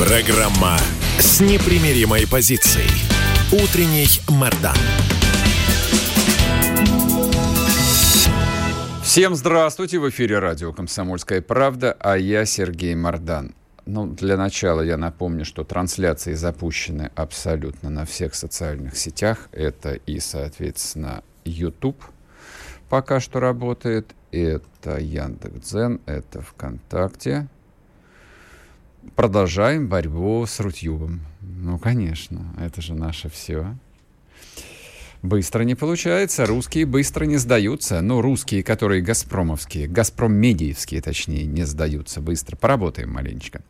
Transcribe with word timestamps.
Программа 0.00 0.78
с 1.18 1.42
непримиримой 1.42 2.26
позицией. 2.26 2.88
Утренний 3.52 4.06
Мордан. 4.30 4.74
Всем 9.02 9.34
здравствуйте! 9.34 9.98
В 9.98 10.08
эфире 10.08 10.38
радио 10.38 10.72
«Комсомольская 10.72 11.42
правда», 11.42 11.94
а 12.00 12.16
я 12.16 12.46
Сергей 12.46 12.94
Мордан. 12.94 13.54
Ну, 13.84 14.06
для 14.06 14.38
начала 14.38 14.80
я 14.80 14.96
напомню, 14.96 15.44
что 15.44 15.64
трансляции 15.64 16.32
запущены 16.32 17.10
абсолютно 17.14 17.90
на 17.90 18.06
всех 18.06 18.34
социальных 18.34 18.96
сетях. 18.96 19.50
Это 19.52 19.92
и, 19.92 20.18
соответственно, 20.18 21.22
YouTube 21.44 22.02
пока 22.90 23.20
что 23.20 23.40
работает, 23.40 24.14
это 24.32 24.98
Яндекс.Дзен, 24.98 26.00
это 26.04 26.42
ВКонтакте. 26.42 27.48
Продолжаем 29.16 29.88
борьбу 29.88 30.44
с 30.46 30.60
Рутюбом. 30.60 31.20
Ну, 31.40 31.78
конечно, 31.78 32.54
это 32.58 32.80
же 32.80 32.94
наше 32.94 33.28
все. 33.28 33.76
Быстро 35.22 35.64
не 35.64 35.74
получается, 35.74 36.46
русские 36.46 36.86
быстро 36.86 37.26
не 37.26 37.36
сдаются. 37.36 38.00
Ну, 38.00 38.22
русские, 38.22 38.62
которые 38.62 39.02
газпромовские, 39.02 39.86
газпроммедиевские, 39.86 41.02
точнее, 41.02 41.44
не 41.44 41.64
сдаются 41.64 42.22
быстро. 42.22 42.56
Поработаем 42.56 43.10
маленечко. 43.10 43.62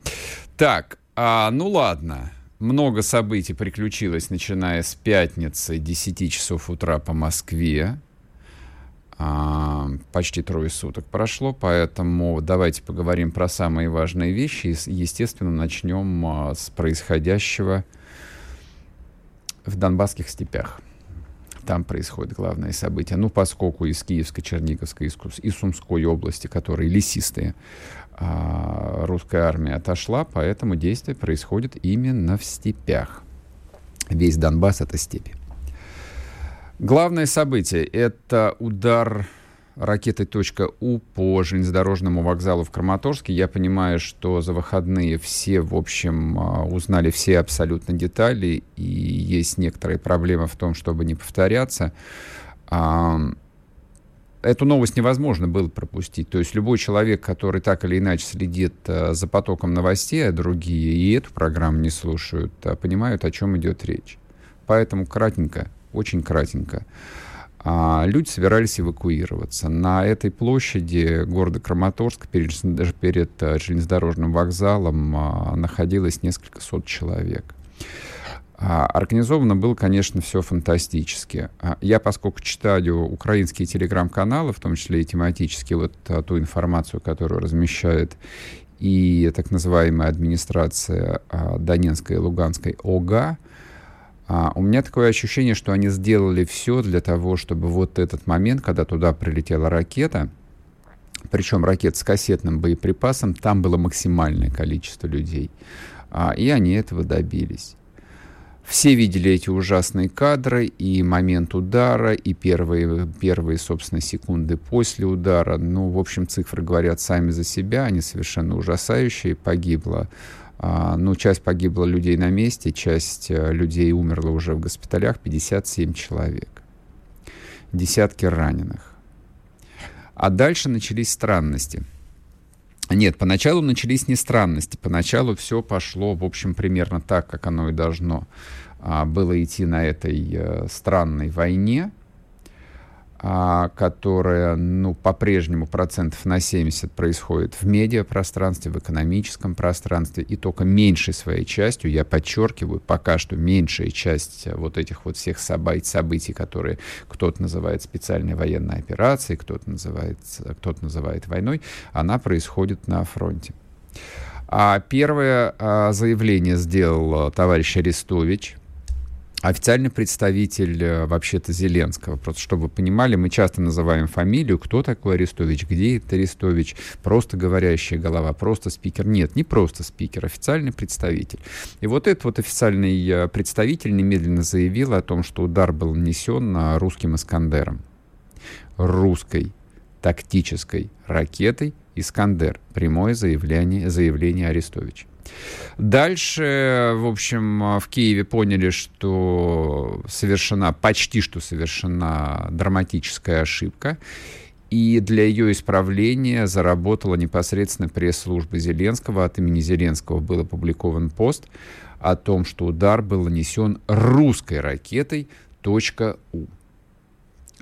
Так, 0.56 0.98
а, 1.16 1.50
ну 1.50 1.68
ладно. 1.68 2.30
Много 2.60 3.02
событий 3.02 3.54
приключилось, 3.54 4.30
начиная 4.30 4.82
с 4.82 4.94
пятницы 4.94 5.78
10 5.78 6.30
часов 6.30 6.70
утра 6.70 6.98
по 6.98 7.14
Москве. 7.14 7.98
А, 9.22 9.86
почти 10.12 10.40
трое 10.40 10.70
суток 10.70 11.04
прошло, 11.04 11.52
поэтому 11.52 12.40
давайте 12.40 12.82
поговорим 12.82 13.32
про 13.32 13.48
самые 13.48 13.90
важные 13.90 14.32
вещи. 14.32 14.68
И, 14.68 14.90
естественно, 14.90 15.50
начнем 15.50 16.24
а, 16.24 16.54
с 16.54 16.70
происходящего 16.70 17.84
в 19.66 19.76
Донбасских 19.76 20.26
степях 20.26 20.80
там 21.66 21.84
происходит 21.84 22.32
главное 22.32 22.72
событие. 22.72 23.18
Ну, 23.18 23.28
поскольку 23.28 23.84
из 23.84 24.02
Киевской, 24.02 24.40
Черниговской 24.40 25.10
и 25.42 25.50
Сумской 25.50 26.04
области, 26.06 26.46
которые 26.46 26.88
лесистые, 26.88 27.54
а, 28.12 29.04
русская 29.04 29.42
армия 29.42 29.74
отошла, 29.74 30.24
поэтому 30.24 30.76
действие 30.76 31.14
происходит 31.14 31.76
именно 31.84 32.38
в 32.38 32.44
степях. 32.44 33.22
Весь 34.08 34.38
Донбасс— 34.38 34.80
это 34.80 34.96
степи. 34.96 35.34
Главное 36.80 37.26
событие— 37.26 37.84
это 37.92 38.56
удар 38.58 39.26
ракетой 39.76 40.26
«У» 40.80 40.98
по 40.98 41.42
железнодорожному 41.42 42.22
вокзалу 42.22 42.64
в 42.64 42.70
Краматорске. 42.70 43.34
Я 43.34 43.48
понимаю, 43.48 43.98
что 43.98 44.40
за 44.40 44.54
выходные 44.54 45.18
все, 45.18 45.60
в 45.60 45.74
общем, 45.74 46.38
а, 46.38 46.64
узнали 46.64 47.10
все 47.10 47.38
абсолютно 47.38 47.92
детали, 47.92 48.62
и 48.76 48.82
есть 48.82 49.58
некоторые 49.58 49.98
проблемы 49.98 50.46
в 50.46 50.56
том, 50.56 50.72
чтобы 50.72 51.04
не 51.04 51.14
повторяться. 51.14 51.92
Эту 52.70 54.64
новость 54.64 54.96
невозможно 54.96 55.48
было 55.48 55.68
пропустить. 55.68 56.30
То 56.30 56.38
есть 56.38 56.54
любой 56.54 56.78
человек, 56.78 57.20
который 57.20 57.60
так 57.60 57.84
или 57.84 57.98
иначе 57.98 58.24
следит 58.24 58.72
а, 58.86 59.12
за 59.12 59.28
потоком 59.28 59.74
новостей, 59.74 60.26
а 60.26 60.32
другие 60.32 60.94
и 60.94 61.12
эту 61.12 61.30
программу 61.30 61.78
не 61.78 61.90
слушают, 61.90 62.54
а, 62.64 62.74
понимают, 62.74 63.26
о 63.26 63.30
чем 63.30 63.58
идет 63.58 63.84
речь. 63.84 64.16
Поэтому 64.64 65.04
кратенько, 65.04 65.68
очень 65.92 66.22
кратенько 66.22 66.84
а 67.62 68.04
люди 68.06 68.28
собирались 68.28 68.80
эвакуироваться. 68.80 69.68
На 69.68 70.06
этой 70.06 70.30
площади 70.30 71.24
города 71.24 71.60
Краматорск 71.60 72.26
перед, 72.26 72.52
даже 72.62 72.94
перед 72.94 73.30
э, 73.42 73.58
железнодорожным 73.58 74.32
вокзалом 74.32 75.14
а, 75.14 75.56
находилось 75.56 76.22
несколько 76.22 76.62
сот 76.62 76.86
человек. 76.86 77.54
А, 78.56 78.86
организовано 78.86 79.56
было, 79.56 79.74
конечно, 79.74 80.22
все 80.22 80.40
фантастически. 80.40 81.50
А, 81.60 81.76
я, 81.82 82.00
поскольку 82.00 82.40
читаю 82.40 83.02
украинские 83.02 83.66
телеграм-каналы, 83.66 84.54
в 84.54 84.60
том 84.60 84.74
числе 84.74 85.02
и 85.02 85.04
тематически 85.04 85.74
вот 85.74 85.94
а, 86.08 86.22
ту 86.22 86.38
информацию, 86.38 87.00
которую 87.00 87.40
размещает 87.40 88.16
и 88.78 89.30
так 89.36 89.50
называемая 89.50 90.08
администрация 90.08 91.20
а, 91.28 91.58
Донецкой 91.58 92.16
и 92.16 92.18
Луганской 92.20 92.76
ОГА, 92.82 93.36
а, 94.32 94.52
у 94.54 94.62
меня 94.62 94.80
такое 94.80 95.08
ощущение, 95.08 95.56
что 95.56 95.72
они 95.72 95.88
сделали 95.88 96.44
все 96.44 96.82
для 96.82 97.00
того, 97.00 97.36
чтобы 97.36 97.66
вот 97.66 97.98
этот 97.98 98.28
момент, 98.28 98.60
когда 98.60 98.84
туда 98.84 99.12
прилетела 99.12 99.68
ракета, 99.68 100.28
причем 101.32 101.64
ракет 101.64 101.96
с 101.96 102.04
кассетным 102.04 102.60
боеприпасом, 102.60 103.34
там 103.34 103.60
было 103.60 103.76
максимальное 103.76 104.48
количество 104.48 105.08
людей. 105.08 105.50
А, 106.12 106.30
и 106.30 106.48
они 106.48 106.74
этого 106.74 107.02
добились. 107.02 107.74
Все 108.62 108.94
видели 108.94 109.32
эти 109.32 109.50
ужасные 109.50 110.08
кадры, 110.08 110.66
и 110.66 111.02
момент 111.02 111.56
удара, 111.56 112.12
и 112.12 112.32
первые, 112.32 113.08
первые, 113.20 113.58
собственно, 113.58 114.00
секунды 114.00 114.56
после 114.56 115.06
удара. 115.06 115.56
Ну, 115.58 115.88
в 115.88 115.98
общем, 115.98 116.28
цифры 116.28 116.62
говорят 116.62 117.00
сами 117.00 117.32
за 117.32 117.42
себя, 117.42 117.82
они 117.82 118.00
совершенно 118.00 118.56
ужасающие. 118.56 119.34
Погибло 119.34 120.08
ну, 120.62 121.14
часть 121.14 121.42
погибла 121.42 121.84
людей 121.84 122.16
на 122.16 122.28
месте, 122.28 122.70
часть 122.70 123.30
э, 123.30 123.52
людей 123.52 123.92
умерла 123.92 124.30
уже 124.30 124.54
в 124.54 124.60
госпиталях, 124.60 125.18
57 125.18 125.94
человек. 125.94 126.62
Десятки 127.72 128.26
раненых. 128.26 128.94
А 130.14 130.28
дальше 130.28 130.68
начались 130.68 131.10
странности. 131.10 131.82
Нет, 132.90 133.16
поначалу 133.16 133.62
начались 133.62 134.06
не 134.08 134.16
странности. 134.16 134.76
Поначалу 134.82 135.34
все 135.34 135.62
пошло, 135.62 136.14
в 136.14 136.24
общем, 136.24 136.54
примерно 136.54 137.00
так, 137.00 137.26
как 137.28 137.46
оно 137.46 137.70
и 137.70 137.72
должно 137.72 138.26
а, 138.80 139.06
было 139.06 139.42
идти 139.42 139.64
на 139.64 139.84
этой 139.84 140.28
э, 140.32 140.66
странной 140.68 141.30
войне 141.30 141.84
а, 141.84 141.99
которая 143.20 144.56
ну, 144.56 144.94
по-прежнему 144.94 145.66
процентов 145.66 146.24
на 146.24 146.40
70 146.40 146.90
происходит 146.92 147.54
в 147.54 147.66
медиапространстве, 147.66 148.72
в 148.72 148.78
экономическом 148.78 149.54
пространстве, 149.54 150.24
и 150.24 150.36
только 150.36 150.64
меньшей 150.64 151.12
своей 151.12 151.44
частью, 151.44 151.90
я 151.90 152.04
подчеркиваю, 152.04 152.80
пока 152.80 153.18
что 153.18 153.36
меньшая 153.36 153.90
часть 153.90 154.48
вот 154.54 154.78
этих 154.78 155.04
вот 155.04 155.18
всех 155.18 155.38
событий, 155.38 156.32
которые 156.32 156.78
кто-то 157.08 157.42
называет 157.42 157.82
специальной 157.82 158.34
военной 158.34 158.78
операцией, 158.78 159.36
кто-то 159.36 159.68
называет, 159.68 160.18
кто 160.58 160.74
называет 160.80 161.28
войной, 161.28 161.60
она 161.92 162.18
происходит 162.18 162.88
на 162.88 163.04
фронте. 163.04 163.52
А 164.48 164.80
первое 164.80 165.54
а, 165.58 165.92
заявление 165.92 166.56
сделал 166.56 167.26
а, 167.26 167.30
товарищ 167.30 167.76
Арестович, 167.76 168.56
официальный 169.40 169.90
представитель 169.90 170.82
э, 170.82 171.06
вообще-то 171.06 171.52
Зеленского. 171.52 172.16
Просто 172.16 172.40
чтобы 172.40 172.64
вы 172.64 172.68
понимали, 172.68 173.16
мы 173.16 173.30
часто 173.30 173.60
называем 173.62 174.06
фамилию, 174.06 174.58
кто 174.58 174.82
такой 174.82 175.14
Арестович, 175.14 175.66
где 175.66 175.96
это 175.96 176.16
Арестович, 176.16 176.76
просто 177.02 177.36
говорящая 177.36 177.98
голова, 177.98 178.32
просто 178.32 178.70
спикер. 178.70 179.06
Нет, 179.06 179.36
не 179.36 179.44
просто 179.44 179.82
спикер, 179.82 180.26
официальный 180.26 180.72
представитель. 180.72 181.40
И 181.80 181.86
вот 181.86 182.06
этот 182.06 182.24
вот 182.24 182.38
официальный 182.38 183.08
э, 183.08 183.28
представитель 183.28 183.94
немедленно 183.96 184.42
заявил 184.42 184.94
о 184.94 185.02
том, 185.02 185.22
что 185.22 185.42
удар 185.42 185.72
был 185.72 185.94
нанесен 185.94 186.76
русским 186.76 187.14
«Искандером». 187.14 187.82
Русской 188.76 189.52
тактической 190.00 190.90
ракетой 191.06 191.74
«Искандер». 191.94 192.58
Прямое 192.72 193.14
заявление, 193.14 193.90
заявление 193.90 194.48
Арестовича. 194.48 195.09
Дальше, 195.78 196.92
в 196.96 197.06
общем, 197.06 197.78
в 197.78 197.88
Киеве 197.88 198.24
поняли, 198.24 198.70
что 198.70 200.02
совершена, 200.08 200.72
почти 200.72 201.20
что 201.20 201.40
совершена 201.40 202.48
драматическая 202.50 203.42
ошибка. 203.42 203.98
И 204.70 205.00
для 205.00 205.24
ее 205.24 205.50
исправления 205.50 206.46
заработала 206.46 207.16
непосредственно 207.16 207.88
пресс-служба 207.88 208.58
Зеленского. 208.58 209.24
От 209.24 209.38
имени 209.38 209.60
Зеленского 209.60 210.20
был 210.20 210.40
опубликован 210.40 211.10
пост 211.10 211.46
о 211.98 212.14
том, 212.14 212.44
что 212.44 212.66
удар 212.66 213.02
был 213.02 213.24
нанесен 213.24 213.80
русской 213.88 214.60
ракетой 214.60 215.28
.у. 215.64 216.46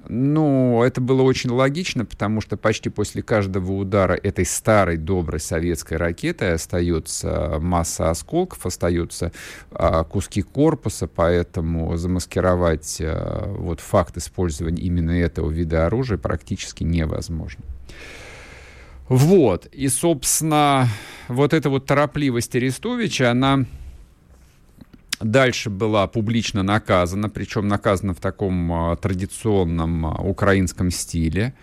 Ну, 0.07 0.83
это 0.83 1.01
было 1.01 1.23
очень 1.23 1.51
логично, 1.51 2.05
потому 2.05 2.41
что 2.41 2.57
почти 2.57 2.89
после 2.89 3.23
каждого 3.23 3.73
удара 3.73 4.15
этой 4.15 4.45
старой 4.45 4.97
доброй 4.97 5.41
советской 5.41 5.95
ракеты 5.95 6.47
остается 6.47 7.59
масса 7.61 8.11
осколков, 8.11 8.65
остаются 8.67 9.33
а, 9.71 10.05
куски 10.05 10.43
корпуса, 10.43 11.07
поэтому 11.07 11.97
замаскировать 11.97 12.99
а, 13.01 13.53
вот 13.57 13.81
факт 13.81 14.17
использования 14.17 14.83
именно 14.83 15.11
этого 15.11 15.51
вида 15.51 15.87
оружия 15.87 16.19
практически 16.19 16.85
невозможно. 16.85 17.65
Вот, 19.09 19.67
и, 19.67 19.89
собственно, 19.89 20.89
вот 21.29 21.55
эта 21.55 21.71
вот 21.71 21.87
торопливость 21.87 22.55
Арестовича, 22.55 23.31
она 23.31 23.65
дальше 25.21 25.71
была 25.71 26.07
публично 26.07 26.63
наказана, 26.63 27.29
причем 27.29 27.69
наказана 27.69 28.15
в 28.15 28.21
таком 28.21 28.73
а, 28.73 28.97
традиционном 28.97 30.07
а, 30.07 30.15
украинском 30.23 30.91
стиле. 30.91 31.55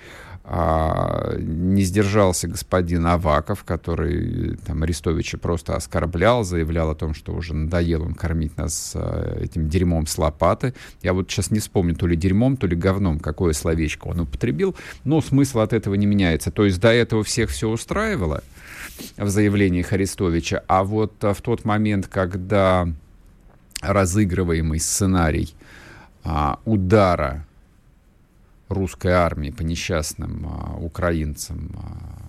А, 0.47 1.35
не 1.39 1.81
сдержался 1.81 2.47
господин 2.47 3.07
Аваков, 3.07 3.63
который 3.63 4.57
там 4.57 4.83
Арестовича 4.83 5.39
просто 5.39 5.75
оскорблял, 5.75 6.43
заявлял 6.43 6.91
о 6.91 6.95
том, 6.95 7.15
что 7.15 7.33
уже 7.33 7.55
надоел 7.55 8.03
он 8.03 8.13
кормить 8.13 8.55
нас 8.55 8.95
этим 9.39 9.69
дерьмом 9.69 10.05
с 10.05 10.17
лопаты. 10.19 10.75
Я 11.01 11.13
вот 11.13 11.31
сейчас 11.31 11.49
не 11.49 11.59
вспомню, 11.59 11.95
то 11.95 12.05
ли 12.05 12.15
дерьмом, 12.15 12.57
то 12.57 12.67
ли 12.67 12.75
говном, 12.75 13.19
какое 13.19 13.53
словечко 13.53 14.07
он 14.07 14.19
употребил, 14.19 14.75
но 15.03 15.19
смысл 15.19 15.59
от 15.59 15.73
этого 15.73 15.95
не 15.95 16.05
меняется. 16.05 16.51
То 16.51 16.65
есть 16.65 16.79
до 16.79 16.89
этого 16.89 17.23
всех 17.23 17.49
все 17.49 17.67
устраивало 17.67 18.43
в 19.17 19.27
заявлениях 19.29 19.93
Арестовича, 19.93 20.63
а 20.67 20.83
вот 20.83 21.15
в 21.21 21.41
тот 21.41 21.65
момент, 21.65 22.07
когда 22.07 22.87
разыгрываемый 23.93 24.79
сценарий 24.79 25.53
а, 26.23 26.59
удара 26.65 27.45
русской 28.69 29.11
армии 29.11 29.51
по 29.51 29.61
несчастным 29.61 30.47
а, 30.47 30.77
украинцам 30.77 31.71
а, 31.77 32.25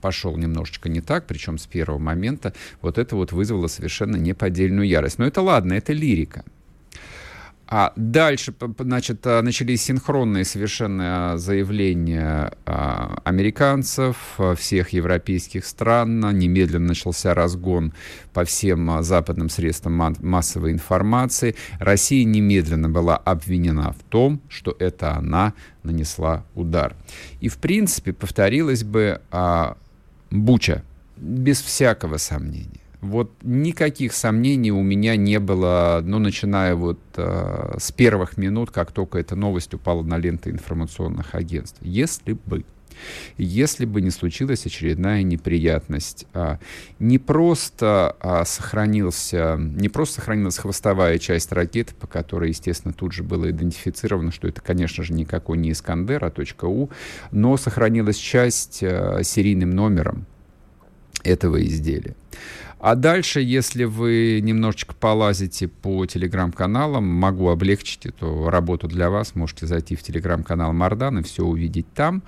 пошел 0.00 0.36
немножечко 0.36 0.88
не 0.88 1.00
так, 1.00 1.26
причем 1.26 1.58
с 1.58 1.66
первого 1.66 1.98
момента, 1.98 2.52
вот 2.82 2.98
это 2.98 3.16
вот 3.16 3.32
вызвало 3.32 3.68
совершенно 3.68 4.16
неподдельную 4.16 4.86
ярость. 4.86 5.18
Но 5.18 5.24
это 5.24 5.40
ладно, 5.40 5.74
это 5.74 5.92
лирика. 5.92 6.44
А 7.74 7.94
дальше, 7.96 8.52
значит, 8.80 9.26
а, 9.26 9.40
начались 9.40 9.82
синхронные 9.84 10.44
совершенно 10.44 11.38
заявления 11.38 12.52
а, 12.66 13.18
американцев, 13.24 14.34
а, 14.36 14.54
всех 14.54 14.90
европейских 14.90 15.64
стран. 15.64 16.20
Немедленно 16.38 16.88
начался 16.88 17.32
разгон 17.32 17.94
по 18.34 18.44
всем 18.44 19.02
западным 19.02 19.48
средствам 19.48 20.14
массовой 20.20 20.72
информации. 20.72 21.54
Россия 21.78 22.24
немедленно 22.24 22.90
была 22.90 23.16
обвинена 23.16 23.92
в 23.92 24.02
том, 24.10 24.42
что 24.50 24.76
это 24.78 25.14
она 25.14 25.54
нанесла 25.82 26.44
удар. 26.54 26.94
И, 27.40 27.48
в 27.48 27.56
принципе, 27.56 28.12
повторилась 28.12 28.84
бы 28.84 29.22
Буча, 30.30 30.84
без 31.16 31.62
всякого 31.62 32.18
сомнения. 32.18 32.81
Вот 33.02 33.32
никаких 33.42 34.12
сомнений 34.12 34.70
у 34.70 34.80
меня 34.80 35.16
не 35.16 35.40
было, 35.40 36.00
ну, 36.04 36.20
начиная 36.20 36.76
вот 36.76 37.00
э, 37.16 37.74
с 37.78 37.90
первых 37.90 38.36
минут, 38.36 38.70
как 38.70 38.92
только 38.92 39.18
эта 39.18 39.34
новость 39.34 39.74
упала 39.74 40.02
на 40.04 40.18
ленты 40.18 40.50
информационных 40.50 41.34
агентств. 41.34 41.78
Если 41.82 42.32
бы 42.32 42.64
если 43.36 43.84
бы 43.84 44.00
не 44.00 44.10
случилась 44.10 44.66
очередная 44.66 45.22
неприятность. 45.22 46.26
А, 46.32 46.58
не 46.98 47.18
просто 47.18 48.16
а, 48.20 48.44
сохранился, 48.44 49.56
не 49.58 49.88
просто 49.88 50.16
сохранилась 50.16 50.58
хвостовая 50.58 51.18
часть 51.18 51.52
ракеты, 51.52 51.94
по 51.94 52.06
которой, 52.06 52.50
естественно, 52.50 52.94
тут 52.94 53.12
же 53.12 53.22
было 53.22 53.50
идентифицировано, 53.50 54.32
что 54.32 54.48
это, 54.48 54.60
конечно 54.60 55.02
же, 55.04 55.12
никакой 55.12 55.58
не 55.58 55.72
Искандер, 55.72 56.24
а 56.24 56.30
точка 56.30 56.66
У, 56.66 56.90
но 57.30 57.56
сохранилась 57.56 58.16
часть 58.16 58.82
а, 58.82 59.20
серийным 59.22 59.70
номером 59.70 60.26
этого 61.24 61.62
изделия. 61.64 62.14
А 62.82 62.96
дальше, 62.96 63.40
если 63.40 63.84
вы 63.84 64.40
немножечко 64.42 64.92
полазите 64.92 65.68
по 65.68 66.04
телеграм-каналам, 66.04 67.04
могу 67.06 67.48
облегчить 67.48 68.06
эту 68.06 68.50
работу 68.50 68.88
для 68.88 69.08
вас. 69.08 69.36
Можете 69.36 69.68
зайти 69.68 69.94
в 69.94 70.02
телеграм-канал 70.02 70.72
Мардан 70.72 71.20
и 71.20 71.22
все 71.22 71.44
увидеть 71.44 71.86
там. 71.94 72.24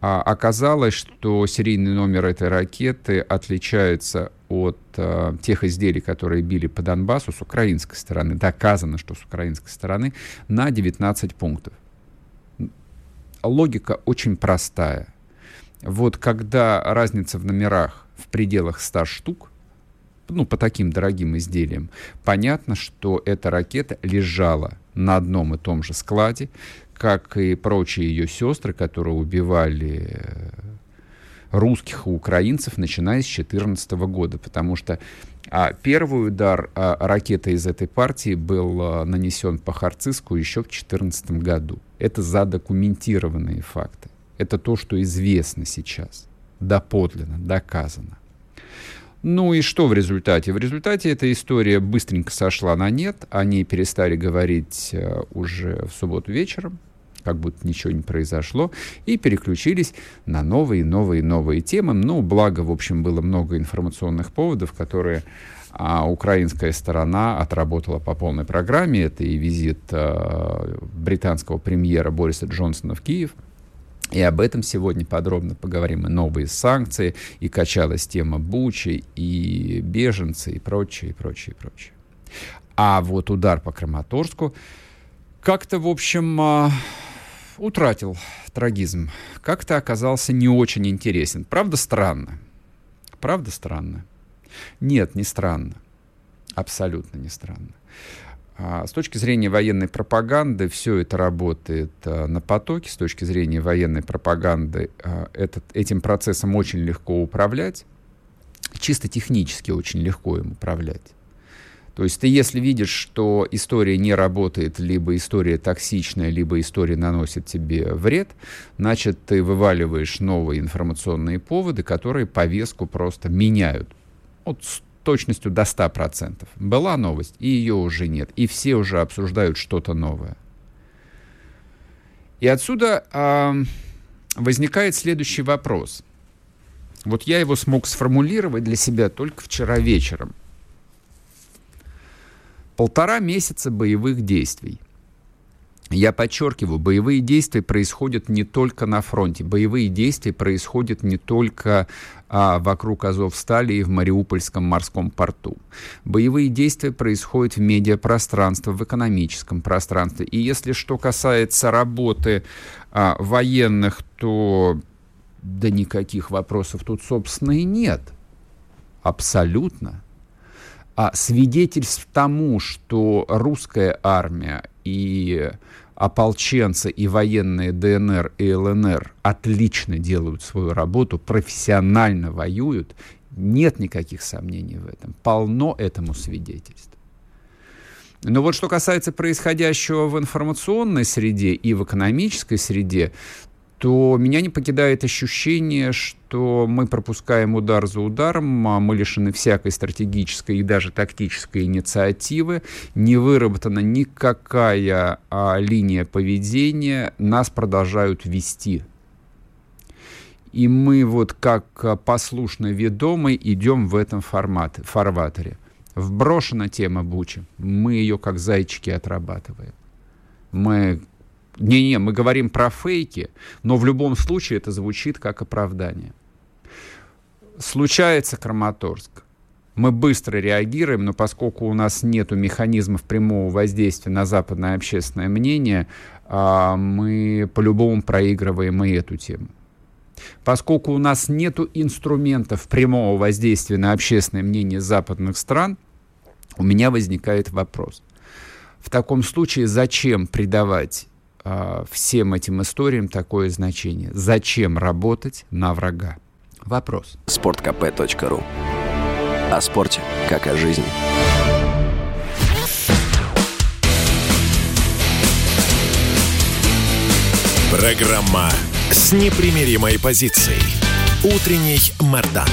А 0.00 0.20
оказалось, 0.20 0.94
что 0.94 1.46
серийный 1.46 1.94
номер 1.94 2.24
этой 2.24 2.48
ракеты 2.48 3.20
отличается 3.20 4.32
от 4.48 4.80
а, 4.96 5.36
тех 5.40 5.62
изделий, 5.62 6.00
которые 6.00 6.42
били 6.42 6.66
по 6.66 6.82
Донбассу 6.82 7.30
с 7.30 7.40
украинской 7.40 7.94
стороны. 7.94 8.34
Доказано, 8.34 8.98
что 8.98 9.14
с 9.14 9.22
украинской 9.22 9.68
стороны 9.68 10.12
на 10.48 10.72
19 10.72 11.36
пунктов. 11.36 11.72
Логика 13.44 14.00
очень 14.06 14.36
простая. 14.36 15.14
Вот 15.82 16.16
когда 16.16 16.82
разница 16.82 17.38
в 17.38 17.44
номерах 17.44 18.08
в 18.16 18.26
пределах 18.26 18.80
100 18.80 19.04
штук, 19.04 19.50
ну, 20.28 20.46
по 20.46 20.56
таким 20.56 20.90
дорогим 20.90 21.36
изделиям, 21.36 21.90
понятно, 22.24 22.74
что 22.74 23.22
эта 23.24 23.50
ракета 23.50 23.98
лежала 24.02 24.78
на 24.94 25.16
одном 25.16 25.54
и 25.54 25.58
том 25.58 25.82
же 25.82 25.94
складе, 25.94 26.48
как 26.94 27.36
и 27.36 27.54
прочие 27.54 28.08
ее 28.08 28.28
сестры, 28.28 28.72
которые 28.72 29.14
убивали 29.14 30.08
э, 30.10 30.50
русских 31.50 32.06
и 32.06 32.10
украинцев, 32.10 32.78
начиная 32.78 33.20
с 33.20 33.26
2014 33.26 33.90
года, 33.92 34.38
потому 34.38 34.76
что 34.76 34.98
а, 35.50 35.72
первый 35.72 36.28
удар 36.28 36.70
а, 36.74 36.96
ракеты 37.06 37.52
из 37.52 37.66
этой 37.66 37.86
партии 37.86 38.34
был 38.34 38.80
а, 38.80 39.04
нанесен 39.04 39.58
по 39.58 39.72
Харциску 39.72 40.36
еще 40.36 40.60
в 40.60 40.68
2014 40.68 41.30
году. 41.32 41.78
Это 41.98 42.22
задокументированные 42.22 43.62
факты. 43.62 44.08
Это 44.38 44.58
то, 44.58 44.76
что 44.76 45.00
известно 45.02 45.64
сейчас, 45.64 46.26
доподлинно, 46.60 47.38
доказано. 47.38 48.18
Ну 49.24 49.54
и 49.54 49.62
что 49.62 49.86
в 49.86 49.94
результате? 49.94 50.52
В 50.52 50.58
результате 50.58 51.10
эта 51.10 51.32
история 51.32 51.80
быстренько 51.80 52.30
сошла 52.30 52.76
на 52.76 52.90
нет. 52.90 53.24
Они 53.30 53.64
перестали 53.64 54.16
говорить 54.16 54.90
э, 54.92 55.22
уже 55.30 55.86
в 55.86 55.98
субботу 55.98 56.30
вечером, 56.30 56.78
как 57.22 57.38
будто 57.38 57.66
ничего 57.66 57.90
не 57.90 58.02
произошло, 58.02 58.70
и 59.06 59.16
переключились 59.16 59.94
на 60.26 60.42
новые, 60.42 60.84
новые, 60.84 61.22
новые 61.22 61.62
темы. 61.62 61.94
Ну, 61.94 62.20
благо, 62.20 62.60
в 62.60 62.70
общем, 62.70 63.02
было 63.02 63.22
много 63.22 63.56
информационных 63.56 64.30
поводов, 64.30 64.74
которые 64.74 65.22
а 65.70 66.06
украинская 66.06 66.72
сторона 66.72 67.38
отработала 67.38 68.00
по 68.00 68.14
полной 68.14 68.44
программе. 68.44 69.04
Это 69.04 69.24
и 69.24 69.36
визит 69.38 69.80
а, 69.90 70.76
британского 70.82 71.56
премьера 71.56 72.10
Бориса 72.10 72.44
Джонсона 72.44 72.94
в 72.94 73.00
Киев, 73.00 73.34
и 74.14 74.20
об 74.20 74.40
этом 74.40 74.62
сегодня 74.62 75.04
подробно 75.04 75.56
поговорим. 75.56 76.06
И 76.06 76.08
новые 76.08 76.46
санкции, 76.46 77.16
и 77.40 77.48
качалась 77.48 78.06
тема 78.06 78.38
Бучи, 78.38 79.02
и 79.16 79.80
беженцы, 79.80 80.52
и 80.52 80.60
прочее, 80.60 81.10
и 81.10 81.14
прочее, 81.14 81.56
и 81.56 81.60
прочее. 81.60 81.92
А 82.76 83.00
вот 83.00 83.30
удар 83.30 83.60
по 83.60 83.72
Краматорску 83.72 84.54
как-то, 85.40 85.80
в 85.80 85.88
общем, 85.88 86.40
а, 86.40 86.70
утратил 87.58 88.16
трагизм. 88.52 89.10
Как-то 89.42 89.76
оказался 89.76 90.32
не 90.32 90.48
очень 90.48 90.86
интересен. 90.86 91.44
Правда, 91.44 91.76
странно. 91.76 92.38
Правда, 93.20 93.50
странно. 93.50 94.04
Нет, 94.78 95.16
не 95.16 95.24
странно. 95.24 95.74
Абсолютно 96.54 97.18
не 97.18 97.28
странно. 97.28 97.74
А, 98.56 98.86
с 98.86 98.92
точки 98.92 99.18
зрения 99.18 99.48
военной 99.48 99.88
пропаганды 99.88 100.68
все 100.68 100.98
это 100.98 101.16
работает 101.16 101.90
а, 102.04 102.26
на 102.26 102.40
потоке. 102.40 102.90
С 102.90 102.96
точки 102.96 103.24
зрения 103.24 103.60
военной 103.60 104.02
пропаганды 104.02 104.90
а, 105.02 105.28
этот, 105.32 105.64
этим 105.74 106.00
процессом 106.00 106.54
очень 106.54 106.80
легко 106.80 107.20
управлять. 107.20 107.84
Чисто 108.78 109.08
технически 109.08 109.70
очень 109.70 110.00
легко 110.00 110.38
им 110.38 110.52
управлять. 110.52 111.14
То 111.94 112.02
есть 112.02 112.20
ты 112.20 112.26
если 112.26 112.58
видишь, 112.58 112.90
что 112.90 113.46
история 113.50 113.96
не 113.96 114.14
работает, 114.14 114.80
либо 114.80 115.14
история 115.14 115.58
токсичная, 115.58 116.28
либо 116.28 116.58
история 116.58 116.96
наносит 116.96 117.46
тебе 117.46 117.94
вред, 117.94 118.30
значит 118.78 119.18
ты 119.26 119.42
вываливаешь 119.44 120.18
новые 120.18 120.60
информационные 120.60 121.38
поводы, 121.38 121.84
которые 121.84 122.26
повестку 122.26 122.86
просто 122.86 123.28
меняют. 123.28 123.88
Вот 124.44 124.58
точностью 125.04 125.52
до 125.52 125.62
100%. 125.62 126.46
Была 126.56 126.96
новость, 126.96 127.34
и 127.38 127.48
ее 127.48 127.74
уже 127.74 128.08
нет. 128.08 128.30
И 128.34 128.46
все 128.46 128.74
уже 128.74 129.00
обсуждают 129.00 129.56
что-то 129.56 129.94
новое. 129.94 130.36
И 132.40 132.48
отсюда 132.48 133.04
э, 133.12 133.64
возникает 134.36 134.94
следующий 134.94 135.42
вопрос. 135.42 136.02
Вот 137.04 137.22
я 137.24 137.38
его 137.38 137.54
смог 137.54 137.86
сформулировать 137.86 138.64
для 138.64 138.76
себя 138.76 139.08
только 139.08 139.42
вчера 139.42 139.78
вечером. 139.78 140.34
Полтора 142.76 143.20
месяца 143.20 143.70
боевых 143.70 144.22
действий. 144.22 144.80
Я 145.90 146.12
подчеркиваю, 146.12 146.78
боевые 146.78 147.20
действия 147.20 147.62
происходят 147.62 148.28
не 148.28 148.44
только 148.44 148.86
на 148.86 149.02
фронте. 149.02 149.44
Боевые 149.44 149.88
действия 149.88 150.32
происходят 150.32 151.02
не 151.02 151.18
только 151.18 151.86
а, 152.28 152.58
вокруг 152.58 153.04
Азовстали 153.04 153.74
и 153.74 153.82
в 153.82 153.90
Мариупольском 153.90 154.64
морском 154.64 155.10
порту. 155.10 155.56
Боевые 156.04 156.48
действия 156.48 156.90
происходят 156.90 157.56
в 157.56 157.60
медиапространстве, 157.60 158.72
в 158.72 158.82
экономическом 158.82 159.60
пространстве. 159.60 160.26
И 160.26 160.38
если 160.38 160.72
что 160.72 160.96
касается 160.96 161.70
работы 161.70 162.44
а, 162.90 163.16
военных, 163.18 164.02
то 164.16 164.80
да 165.42 165.68
никаких 165.68 166.30
вопросов 166.30 166.82
тут, 166.84 167.02
собственно, 167.02 167.52
и 167.52 167.64
нет. 167.64 168.00
Абсолютно. 169.02 170.02
А 170.96 171.10
свидетельств 171.14 172.08
тому, 172.12 172.58
что 172.58 173.26
русская 173.28 173.98
армия 174.02 174.64
и 174.84 175.50
ополченцы 175.94 176.90
и 176.90 177.06
военные 177.08 177.72
ДНР 177.72 178.32
и 178.38 178.52
ЛНР 178.52 179.12
отлично 179.22 179.98
делают 179.98 180.42
свою 180.42 180.72
работу, 180.72 181.18
профессионально 181.18 182.32
воюют, 182.32 182.94
нет 183.30 183.78
никаких 183.78 184.22
сомнений 184.22 184.76
в 184.76 184.86
этом. 184.86 185.14
Полно 185.22 185.74
этому 185.78 186.14
свидетельств. 186.14 186.90
Но 188.22 188.42
вот 188.42 188.54
что 188.54 188.68
касается 188.68 189.12
происходящего 189.12 190.06
в 190.06 190.18
информационной 190.18 191.04
среде 191.04 191.52
и 191.52 191.74
в 191.74 191.84
экономической 191.84 192.56
среде, 192.56 193.12
то 193.78 194.16
меня 194.18 194.40
не 194.40 194.48
покидает 194.48 195.04
ощущение, 195.04 195.92
что 195.92 196.66
мы 196.68 196.86
пропускаем 196.86 197.54
удар 197.54 197.86
за 197.86 198.00
ударом, 198.00 198.66
а 198.68 198.80
мы 198.80 198.96
лишены 198.96 199.32
всякой 199.32 199.72
стратегической 199.72 200.58
и 200.58 200.62
даже 200.62 200.90
тактической 200.90 201.64
инициативы, 201.64 202.62
не 202.94 203.16
выработана 203.16 203.80
никакая 203.80 205.18
а, 205.30 205.58
линия 205.58 206.04
поведения, 206.04 207.12
нас 207.18 207.50
продолжают 207.50 208.24
вести. 208.24 208.82
И 210.52 210.68
мы 210.68 211.04
вот 211.04 211.32
как 211.32 211.98
послушно 212.04 212.68
ведомы 212.68 213.34
идем 213.34 213.88
в 213.88 213.96
этом 213.96 214.20
формате, 214.20 214.82
фарватере. 214.84 215.58
Вброшена 215.96 216.68
тема 216.68 217.04
Бучи, 217.04 217.44
мы 217.58 217.94
ее 217.94 218.18
как 218.18 218.38
зайчики 218.38 218.90
отрабатываем. 218.90 219.74
Мы 220.52 221.00
не-не, 221.58 221.98
мы 221.98 222.12
говорим 222.12 222.50
про 222.50 222.70
фейки, 222.70 223.30
но 223.62 223.76
в 223.76 223.84
любом 223.84 224.16
случае 224.16 224.58
это 224.58 224.70
звучит 224.72 225.18
как 225.18 225.42
оправдание. 225.42 226.12
Случается 227.58 228.36
Краматорск. 228.36 229.24
Мы 229.74 229.90
быстро 229.90 230.38
реагируем, 230.38 231.04
но 231.04 231.12
поскольку 231.12 231.66
у 231.66 231.74
нас 231.74 232.02
нет 232.02 232.30
механизмов 232.30 233.02
прямого 233.02 233.50
воздействия 233.50 234.12
на 234.12 234.24
западное 234.24 234.76
общественное 234.76 235.28
мнение, 235.28 235.88
а, 236.26 236.76
мы 236.76 237.50
по-любому 237.52 238.02
проигрываем 238.02 238.84
и 238.84 238.92
эту 238.92 239.16
тему. 239.16 239.48
Поскольку 240.44 240.92
у 240.92 240.98
нас 240.98 241.28
нет 241.28 241.58
инструментов 241.74 242.68
прямого 242.68 243.18
воздействия 243.18 243.76
на 243.76 243.92
общественное 243.92 244.44
мнение 244.44 244.80
западных 244.80 245.36
стран, 245.36 245.76
у 246.56 246.62
меня 246.62 246.92
возникает 246.92 247.50
вопрос. 247.50 248.02
В 248.78 248.90
таком 248.90 249.22
случае 249.22 249.66
зачем 249.66 250.26
придавать 250.28 251.08
э, 251.44 251.84
всем 251.90 252.34
этим 252.34 252.62
историям 252.62 253.08
такое 253.08 253.50
значение. 253.50 254.10
Зачем 254.12 254.78
работать 254.78 255.46
на 255.50 255.74
врага? 255.74 256.16
Вопрос. 256.64 257.18
Спорткп.ру 257.26 258.42
О 259.50 259.60
спорте, 259.60 260.00
как 260.28 260.46
о 260.46 260.56
жизни. 260.56 260.84
Программа 267.70 268.48
с 268.90 269.12
непримиримой 269.12 269.98
позицией. 269.98 270.62
Утренний 271.24 271.92
Мордан. 272.00 272.48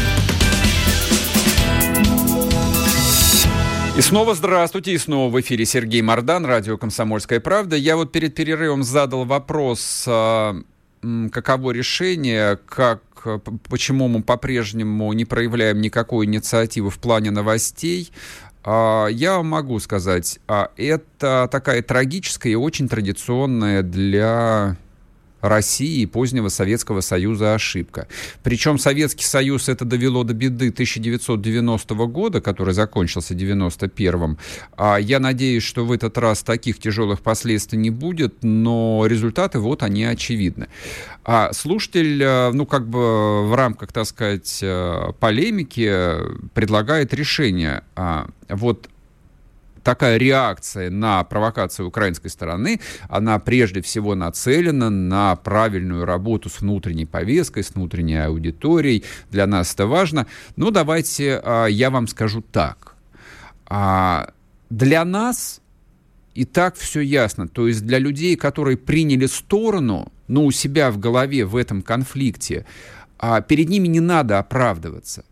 И 3.97 3.99
снова 3.99 4.35
здравствуйте, 4.35 4.93
и 4.93 4.97
снова 4.97 5.29
в 5.29 5.39
эфире 5.41 5.65
Сергей 5.65 6.01
Мордан, 6.01 6.45
радио 6.45 6.77
«Комсомольская 6.77 7.41
правда». 7.41 7.75
Я 7.75 7.97
вот 7.97 8.13
перед 8.13 8.33
перерывом 8.33 8.83
задал 8.83 9.25
вопрос, 9.25 10.05
а, 10.07 10.55
каково 11.29 11.71
решение, 11.71 12.57
как, 12.65 13.01
почему 13.67 14.07
мы 14.07 14.23
по-прежнему 14.23 15.11
не 15.11 15.25
проявляем 15.25 15.81
никакой 15.81 16.25
инициативы 16.25 16.89
в 16.89 16.99
плане 16.99 17.31
новостей. 17.31 18.11
А, 18.63 19.07
я 19.07 19.43
могу 19.43 19.77
сказать, 19.79 20.39
а, 20.47 20.71
это 20.77 21.49
такая 21.51 21.81
трагическая 21.81 22.53
и 22.53 22.55
очень 22.55 22.87
традиционная 22.87 23.83
для 23.83 24.77
России 25.41 26.01
и 26.01 26.05
позднего 26.05 26.49
Советского 26.49 27.01
Союза 27.01 27.53
ошибка. 27.55 28.07
Причем 28.43 28.77
Советский 28.77 29.25
Союз 29.25 29.69
это 29.69 29.85
довело 29.85 30.23
до 30.23 30.33
беды 30.33 30.69
1990 30.69 31.95
года, 32.07 32.41
который 32.41 32.73
закончился 32.73 33.33
91-м. 33.33 34.37
А 34.77 34.97
я 34.97 35.19
надеюсь, 35.19 35.63
что 35.63 35.85
в 35.85 35.91
этот 35.91 36.17
раз 36.17 36.43
таких 36.43 36.79
тяжелых 36.79 37.21
последствий 37.21 37.77
не 37.77 37.89
будет, 37.89 38.35
но 38.41 39.05
результаты 39.05 39.59
вот 39.59 39.83
они 39.83 40.03
очевидны. 40.03 40.67
А 41.23 41.53
слушатель, 41.53 42.21
э, 42.21 42.51
ну 42.51 42.65
как 42.65 42.87
бы 42.87 43.47
в 43.47 43.55
рамках, 43.55 43.91
так 43.91 44.05
сказать, 44.05 44.59
э, 44.61 45.11
полемики 45.19 46.17
предлагает 46.53 47.13
решение. 47.13 47.83
А, 47.95 48.27
вот 48.49 48.89
такая 49.83 50.17
реакция 50.17 50.89
на 50.89 51.23
провокацию 51.23 51.87
украинской 51.87 52.29
стороны, 52.29 52.79
она 53.09 53.39
прежде 53.39 53.81
всего 53.81 54.15
нацелена 54.15 54.89
на 54.89 55.35
правильную 55.35 56.05
работу 56.05 56.49
с 56.49 56.61
внутренней 56.61 57.05
повесткой, 57.05 57.63
с 57.63 57.71
внутренней 57.71 58.25
аудиторией. 58.25 59.03
Для 59.29 59.47
нас 59.47 59.73
это 59.73 59.87
важно. 59.87 60.27
Ну, 60.55 60.71
давайте 60.71 61.41
а, 61.43 61.65
я 61.65 61.89
вам 61.89 62.07
скажу 62.07 62.41
так. 62.41 62.95
А, 63.65 64.31
для 64.69 65.05
нас 65.05 65.61
и 66.33 66.45
так 66.45 66.75
все 66.75 67.01
ясно. 67.01 67.47
То 67.47 67.67
есть 67.67 67.85
для 67.85 67.99
людей, 67.99 68.35
которые 68.35 68.77
приняли 68.77 69.25
сторону, 69.25 70.11
ну, 70.27 70.45
у 70.45 70.51
себя 70.51 70.91
в 70.91 70.97
голове 70.97 71.45
в 71.45 71.55
этом 71.55 71.81
конфликте, 71.81 72.65
а, 73.17 73.41
перед 73.41 73.69
ними 73.69 73.87
не 73.87 73.99
надо 73.99 74.39
оправдываться 74.39 75.23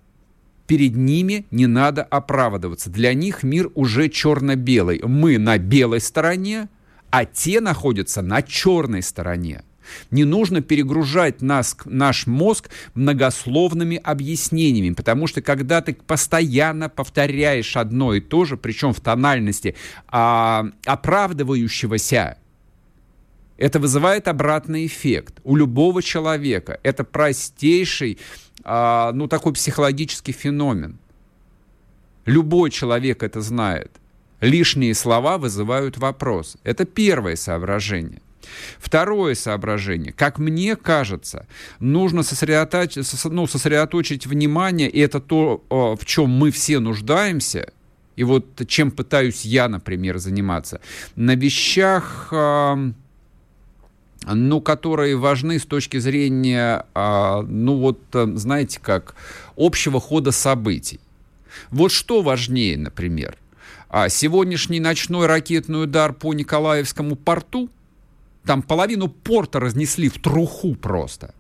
перед 0.70 0.96
ними 0.96 1.48
не 1.50 1.66
надо 1.66 2.04
оправдываться. 2.04 2.92
Для 2.92 3.16
них 3.16 3.42
мир 3.42 3.72
уже 3.74 4.08
черно-белый. 4.08 5.02
Мы 5.04 5.40
на 5.40 5.58
белой 5.58 6.00
стороне, 6.00 6.70
а 7.10 7.26
те 7.26 7.60
находятся 7.60 8.22
на 8.22 8.44
черной 8.44 9.02
стороне. 9.02 9.64
Не 10.12 10.26
нужно 10.26 10.62
перегружать 10.62 11.42
нас, 11.42 11.76
наш 11.86 12.28
мозг 12.28 12.70
многословными 12.94 13.98
объяснениями, 13.98 14.94
потому 14.94 15.26
что 15.26 15.42
когда 15.42 15.82
ты 15.82 15.96
постоянно 15.96 16.88
повторяешь 16.88 17.76
одно 17.76 18.14
и 18.14 18.22
то 18.22 18.46
же, 18.46 18.56
причем 18.56 18.94
в 18.94 19.02
тональности 19.02 19.76
а, 20.08 20.68
оправдывающегося, 20.86 22.38
это 23.58 23.80
вызывает 23.80 24.28
обратный 24.28 24.86
эффект 24.86 25.42
у 25.44 25.56
любого 25.56 26.02
человека. 26.02 26.80
Это 26.82 27.04
простейший 27.04 28.20
а, 28.72 29.12
ну, 29.14 29.28
такой 29.28 29.54
психологический 29.54 30.32
феномен. 30.32 31.00
Любой 32.26 32.70
человек 32.70 33.24
это 33.24 33.42
знает. 33.42 33.92
Лишние 34.42 34.94
слова 34.94 35.40
вызывают 35.40 35.98
вопрос. 35.98 36.56
Это 36.64 36.86
первое 36.86 37.36
соображение. 37.36 38.22
Второе 38.78 39.34
соображение. 39.34 40.14
Как 40.14 40.38
мне 40.38 40.76
кажется, 40.76 41.48
нужно 41.80 42.22
сосредоточить, 42.22 43.26
ну, 43.26 43.48
сосредоточить 43.48 44.28
внимание, 44.28 44.88
и 44.88 45.00
это 45.00 45.20
то, 45.20 45.64
в 45.70 46.06
чем 46.06 46.30
мы 46.30 46.52
все 46.52 46.78
нуждаемся, 46.80 47.74
и 48.16 48.24
вот 48.24 48.68
чем 48.68 48.92
пытаюсь 48.92 49.46
я, 49.46 49.68
например, 49.68 50.20
заниматься, 50.20 50.80
на 51.16 51.36
вещах 51.36 52.28
ну, 54.26 54.62
которые 54.62 55.16
важны 55.16 55.60
с 55.60 55.66
точки 55.66 55.98
зрения, 55.98 56.86
а, 56.94 57.42
ну 57.42 57.78
вот, 57.78 58.00
э, 58.14 58.28
знаете, 58.36 58.80
как 58.82 59.16
общего 59.56 60.00
хода 60.00 60.32
событий. 60.32 61.00
Вот 61.72 61.92
что 61.92 62.22
важнее, 62.22 62.78
например, 62.78 63.38
а 63.90 64.10
сегодняшний 64.10 64.80
ночной 64.80 65.26
ракетный 65.26 65.84
удар 65.84 66.14
по 66.14 66.34
Николаевскому 66.34 67.16
порту, 67.16 67.70
там 68.46 68.62
половину 68.62 69.08
порта 69.08 69.60
разнесли 69.60 70.10
в 70.10 70.20
труху 70.20 70.76
просто. 70.76 71.34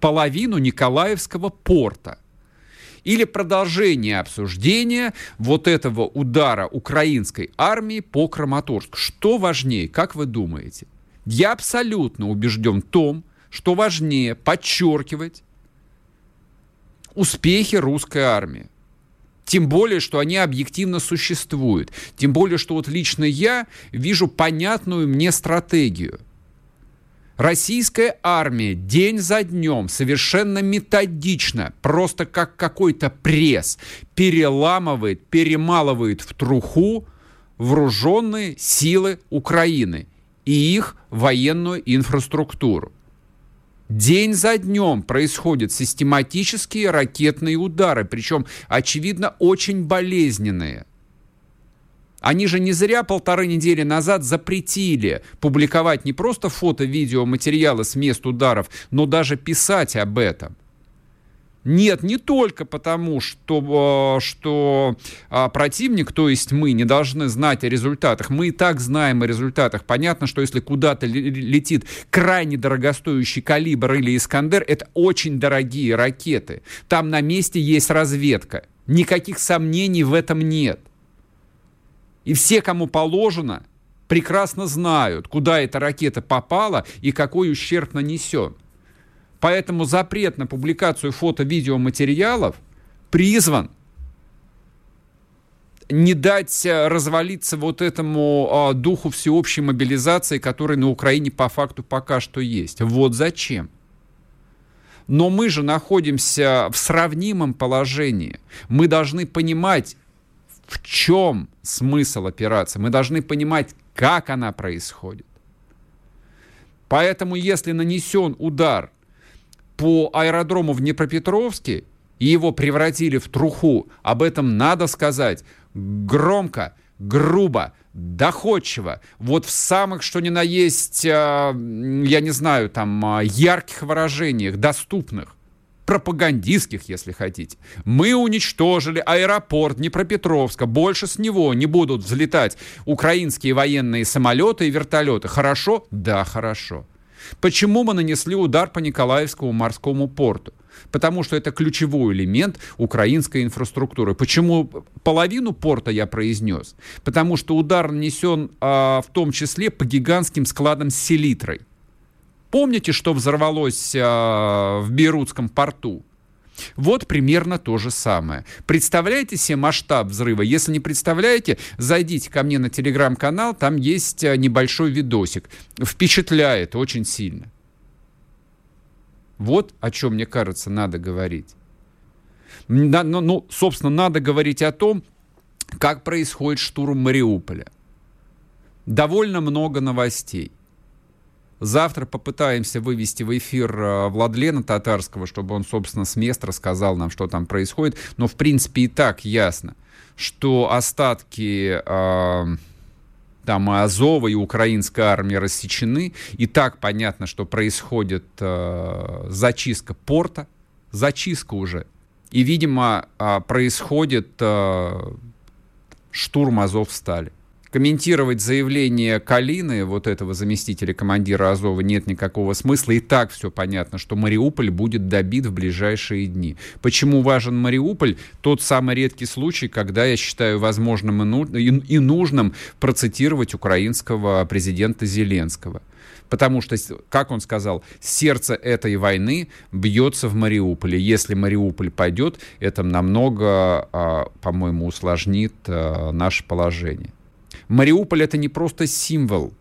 Половину 0.00 0.58
Николаевского 0.58 1.50
порта. 1.50 2.18
Или 3.04 3.24
продолжение 3.24 4.20
обсуждения 4.20 5.14
вот 5.38 5.66
этого 5.66 6.02
удара 6.02 6.66
украинской 6.66 7.50
армии 7.56 8.00
по 8.00 8.28
Краматорску. 8.28 8.98
Что 8.98 9.38
важнее, 9.38 9.88
как 9.88 10.14
вы 10.14 10.26
думаете? 10.26 10.86
Я 11.24 11.52
абсолютно 11.52 12.28
убежден 12.28 12.80
в 12.80 12.86
том, 12.86 13.24
что 13.50 13.74
важнее 13.74 14.34
подчеркивать 14.34 15.42
успехи 17.14 17.76
русской 17.76 18.22
армии. 18.22 18.66
Тем 19.44 19.68
более, 19.68 19.98
что 19.98 20.20
они 20.20 20.36
объективно 20.36 21.00
существуют. 21.00 21.90
Тем 22.16 22.32
более, 22.32 22.56
что 22.56 22.74
вот 22.74 22.86
лично 22.86 23.24
я 23.24 23.66
вижу 23.90 24.28
понятную 24.28 25.08
мне 25.08 25.32
стратегию. 25.32 26.20
Российская 27.36 28.18
армия 28.22 28.74
день 28.74 29.18
за 29.18 29.42
днем 29.42 29.88
совершенно 29.88 30.58
методично, 30.58 31.72
просто 31.80 32.26
как 32.26 32.54
какой-то 32.54 33.10
пресс, 33.10 33.78
переламывает, 34.14 35.26
перемалывает 35.26 36.20
в 36.20 36.34
труху 36.34 37.06
вооруженные 37.56 38.56
силы 38.58 39.20
Украины 39.30 40.06
и 40.44 40.52
их 40.52 40.96
военную 41.10 41.82
инфраструктуру. 41.84 42.92
День 43.88 44.34
за 44.34 44.56
днем 44.56 45.02
происходят 45.02 45.72
систематические 45.72 46.90
ракетные 46.90 47.56
удары, 47.56 48.04
причем, 48.04 48.46
очевидно, 48.68 49.34
очень 49.40 49.84
болезненные. 49.84 50.86
Они 52.20 52.46
же 52.46 52.60
не 52.60 52.72
зря 52.72 53.02
полторы 53.02 53.46
недели 53.46 53.82
назад 53.82 54.22
запретили 54.22 55.22
публиковать 55.40 56.04
не 56.04 56.12
просто 56.12 56.50
фото, 56.50 56.84
видео, 56.84 57.26
материалы 57.26 57.84
с 57.84 57.96
мест 57.96 58.24
ударов, 58.26 58.68
но 58.90 59.06
даже 59.06 59.36
писать 59.36 59.96
об 59.96 60.18
этом. 60.18 60.54
Нет, 61.64 62.02
не 62.02 62.16
только 62.16 62.64
потому, 62.64 63.20
что, 63.20 64.16
э, 64.16 64.20
что 64.24 64.96
а, 65.28 65.50
противник, 65.50 66.10
то 66.10 66.30
есть 66.30 66.52
мы, 66.52 66.72
не 66.72 66.86
должны 66.86 67.28
знать 67.28 67.64
о 67.64 67.68
результатах. 67.68 68.30
Мы 68.30 68.48
и 68.48 68.50
так 68.50 68.80
знаем 68.80 69.22
о 69.22 69.26
результатах. 69.26 69.84
Понятно, 69.84 70.26
что 70.26 70.40
если 70.40 70.60
куда-то 70.60 71.04
летит 71.06 71.84
крайне 72.08 72.56
дорогостоящий 72.56 73.42
калибр 73.42 73.94
или 73.94 74.16
Искандер, 74.16 74.64
это 74.66 74.88
очень 74.94 75.38
дорогие 75.38 75.96
ракеты. 75.96 76.62
Там 76.88 77.10
на 77.10 77.20
месте 77.20 77.60
есть 77.60 77.90
разведка. 77.90 78.64
Никаких 78.86 79.38
сомнений 79.38 80.02
в 80.02 80.14
этом 80.14 80.40
нет. 80.40 80.80
И 82.24 82.32
все, 82.32 82.62
кому 82.62 82.86
положено, 82.86 83.64
прекрасно 84.08 84.66
знают, 84.66 85.28
куда 85.28 85.60
эта 85.60 85.78
ракета 85.78 86.22
попала 86.22 86.86
и 87.02 87.12
какой 87.12 87.52
ущерб 87.52 87.92
нанесен. 87.92 88.54
Поэтому 89.40 89.84
запрет 89.84 90.36
на 90.38 90.46
публикацию 90.46 91.12
фото-видеоматериалов 91.12 92.56
призван 93.10 93.70
не 95.88 96.14
дать 96.14 96.64
э, 96.64 96.88
развалиться 96.88 97.56
вот 97.56 97.82
этому 97.82 98.48
а, 98.52 98.72
духу 98.74 99.10
всеобщей 99.10 99.62
мобилизации, 99.62 100.38
который 100.38 100.76
на 100.76 100.88
Украине 100.88 101.30
по 101.30 101.48
факту 101.48 101.82
пока 101.82 102.20
что 102.20 102.40
есть. 102.40 102.80
Вот 102.80 103.14
зачем. 103.14 103.70
Но 105.08 105.30
мы 105.30 105.48
же 105.48 105.64
находимся 105.64 106.68
в 106.70 106.76
сравнимом 106.76 107.54
положении. 107.54 108.38
Мы 108.68 108.86
должны 108.86 109.26
понимать, 109.26 109.96
в 110.68 110.80
чем 110.84 111.48
смысл 111.62 112.26
операции. 112.26 112.78
Мы 112.78 112.90
должны 112.90 113.20
понимать, 113.20 113.74
как 113.96 114.30
она 114.30 114.52
происходит. 114.52 115.26
Поэтому, 116.88 117.34
если 117.34 117.72
нанесен 117.72 118.36
удар 118.38 118.92
по 119.80 120.10
аэродрому 120.12 120.74
в 120.74 120.80
Днепропетровске 120.80 121.84
и 122.18 122.26
его 122.26 122.52
превратили 122.52 123.16
в 123.16 123.30
труху, 123.30 123.88
об 124.02 124.22
этом 124.22 124.58
надо 124.58 124.86
сказать 124.86 125.42
громко, 125.72 126.74
грубо, 126.98 127.72
доходчиво, 127.94 129.00
вот 129.18 129.46
в 129.46 129.50
самых, 129.50 130.02
что 130.02 130.20
ни 130.20 130.28
на 130.28 130.42
есть, 130.42 131.06
а, 131.10 131.52
я 131.54 132.20
не 132.20 132.30
знаю, 132.30 132.68
там, 132.68 133.02
а, 133.06 133.22
ярких 133.22 133.80
выражениях, 133.80 134.58
доступных 134.58 135.34
пропагандистских, 135.86 136.82
если 136.90 137.12
хотите. 137.12 137.56
Мы 137.86 138.14
уничтожили 138.14 139.02
аэропорт 139.04 139.78
Днепропетровска. 139.78 140.66
Больше 140.66 141.06
с 141.06 141.18
него 141.18 141.54
не 141.54 141.64
будут 141.64 142.04
взлетать 142.04 142.58
украинские 142.84 143.54
военные 143.54 144.04
самолеты 144.04 144.68
и 144.68 144.70
вертолеты. 144.70 145.26
Хорошо? 145.26 145.86
Да, 145.90 146.22
хорошо. 146.24 146.84
Почему 147.40 147.84
мы 147.84 147.94
нанесли 147.94 148.34
удар 148.34 148.70
по 148.70 148.78
Николаевскому 148.78 149.52
морскому 149.52 150.08
порту? 150.08 150.52
Потому 150.90 151.22
что 151.22 151.36
это 151.36 151.50
ключевой 151.50 152.14
элемент 152.14 152.58
украинской 152.78 153.42
инфраструктуры. 153.42 154.14
Почему 154.14 154.70
половину 155.02 155.52
порта 155.52 155.90
я 155.90 156.06
произнес? 156.06 156.74
Потому 157.04 157.36
что 157.36 157.56
удар 157.56 157.90
нанесен 157.90 158.50
а, 158.60 159.02
в 159.02 159.12
том 159.12 159.32
числе 159.32 159.70
по 159.70 159.84
гигантским 159.84 160.46
складам 160.46 160.90
с 160.90 160.96
селитрой. 160.96 161.60
Помните, 162.50 162.92
что 162.92 163.12
взорвалось 163.12 163.94
а, 163.96 164.80
в 164.80 164.90
Бейрутском 164.90 165.48
порту? 165.48 166.02
Вот 166.76 167.06
примерно 167.06 167.58
то 167.58 167.78
же 167.78 167.90
самое. 167.90 168.44
Представляете 168.66 169.36
себе 169.36 169.56
масштаб 169.56 170.08
взрыва? 170.08 170.42
Если 170.42 170.72
не 170.72 170.80
представляете, 170.80 171.58
зайдите 171.78 172.30
ко 172.30 172.42
мне 172.42 172.58
на 172.58 172.70
телеграм-канал, 172.70 173.54
там 173.54 173.76
есть 173.76 174.24
а, 174.24 174.36
небольшой 174.36 174.90
видосик. 174.90 175.48
Впечатляет 175.82 176.76
очень 176.76 177.04
сильно. 177.04 177.50
Вот 179.38 179.74
о 179.80 179.90
чем, 179.90 180.14
мне 180.14 180.26
кажется, 180.26 180.70
надо 180.70 180.98
говорить. 180.98 181.54
Ну, 182.68 183.20
ну, 183.20 183.46
собственно, 183.50 183.90
надо 183.90 184.20
говорить 184.20 184.62
о 184.62 184.70
том, 184.70 185.02
как 185.78 186.04
происходит 186.04 186.58
штурм 186.58 186.98
Мариуполя. 186.98 187.66
Довольно 188.86 189.40
много 189.40 189.80
новостей. 189.80 190.52
Завтра 191.60 192.06
попытаемся 192.06 192.80
вывести 192.80 193.22
в 193.22 193.36
эфир 193.36 193.78
э, 193.78 194.08
Владлена 194.08 194.62
Татарского, 194.62 195.26
чтобы 195.26 195.54
он, 195.54 195.64
собственно, 195.64 196.06
с 196.06 196.16
места 196.16 196.46
рассказал 196.46 196.96
нам, 196.96 197.10
что 197.10 197.28
там 197.28 197.44
происходит. 197.44 197.98
Но, 198.16 198.26
в 198.26 198.34
принципе, 198.34 198.82
и 198.82 198.88
так 198.88 199.26
ясно, 199.26 199.74
что 200.16 200.72
остатки 200.72 201.80
э, 201.84 202.56
там 203.44 203.70
и 203.70 203.76
Азова, 203.76 204.28
и 204.28 204.34
украинской 204.34 205.02
армии 205.02 205.34
рассечены. 205.34 206.14
И 206.32 206.46
так 206.46 206.78
понятно, 206.78 207.26
что 207.26 207.44
происходит 207.44 208.24
э, 208.38 209.26
зачистка 209.28 209.92
порта, 209.92 210.46
зачистка 210.92 211.54
уже. 211.54 211.86
И, 212.30 212.42
видимо, 212.42 213.06
э, 213.18 213.40
происходит 213.46 214.28
э, 214.40 215.12
штурм 216.10 216.60
Азовстали 216.60 217.32
комментировать 217.70 218.40
заявление 218.40 219.20
Калины, 219.20 219.84
вот 219.84 220.06
этого 220.06 220.34
заместителя 220.34 220.92
командира 220.92 221.50
Азова, 221.50 221.80
нет 221.80 222.06
никакого 222.06 222.52
смысла. 222.54 222.92
И 222.92 223.00
так 223.00 223.30
все 223.30 223.50
понятно, 223.50 223.98
что 223.98 224.16
Мариуполь 224.16 224.70
будет 224.70 225.08
добит 225.08 225.46
в 225.46 225.52
ближайшие 225.52 226.26
дни. 226.26 226.56
Почему 226.82 227.22
важен 227.22 227.56
Мариуполь? 227.56 228.16
Тот 228.40 228.62
самый 228.62 228.94
редкий 228.94 229.26
случай, 229.26 229.68
когда 229.68 230.04
я 230.04 230.16
считаю 230.16 230.58
возможным 230.58 231.44
и 231.54 231.98
нужным 231.98 232.54
процитировать 232.78 233.54
украинского 233.54 234.44
президента 234.44 235.06
Зеленского. 235.06 235.82
Потому 236.28 236.60
что, 236.60 236.76
как 237.08 237.32
он 237.32 237.40
сказал, 237.40 237.82
сердце 238.00 238.54
этой 238.54 238.96
войны 238.96 239.48
бьется 239.72 240.28
в 240.28 240.34
Мариуполе. 240.34 240.98
Если 240.98 241.34
Мариуполь 241.34 241.90
пойдет, 241.90 242.38
это 242.60 242.84
намного, 242.84 243.88
а, 243.92 244.30
по-моему, 244.40 244.86
усложнит 244.86 245.52
а, 245.66 246.12
наше 246.12 246.44
положение. 246.44 247.10
Мариуполь 247.70 248.24
это 248.24 248.36
не 248.36 248.48
просто 248.48 248.88
символ. 248.88 249.54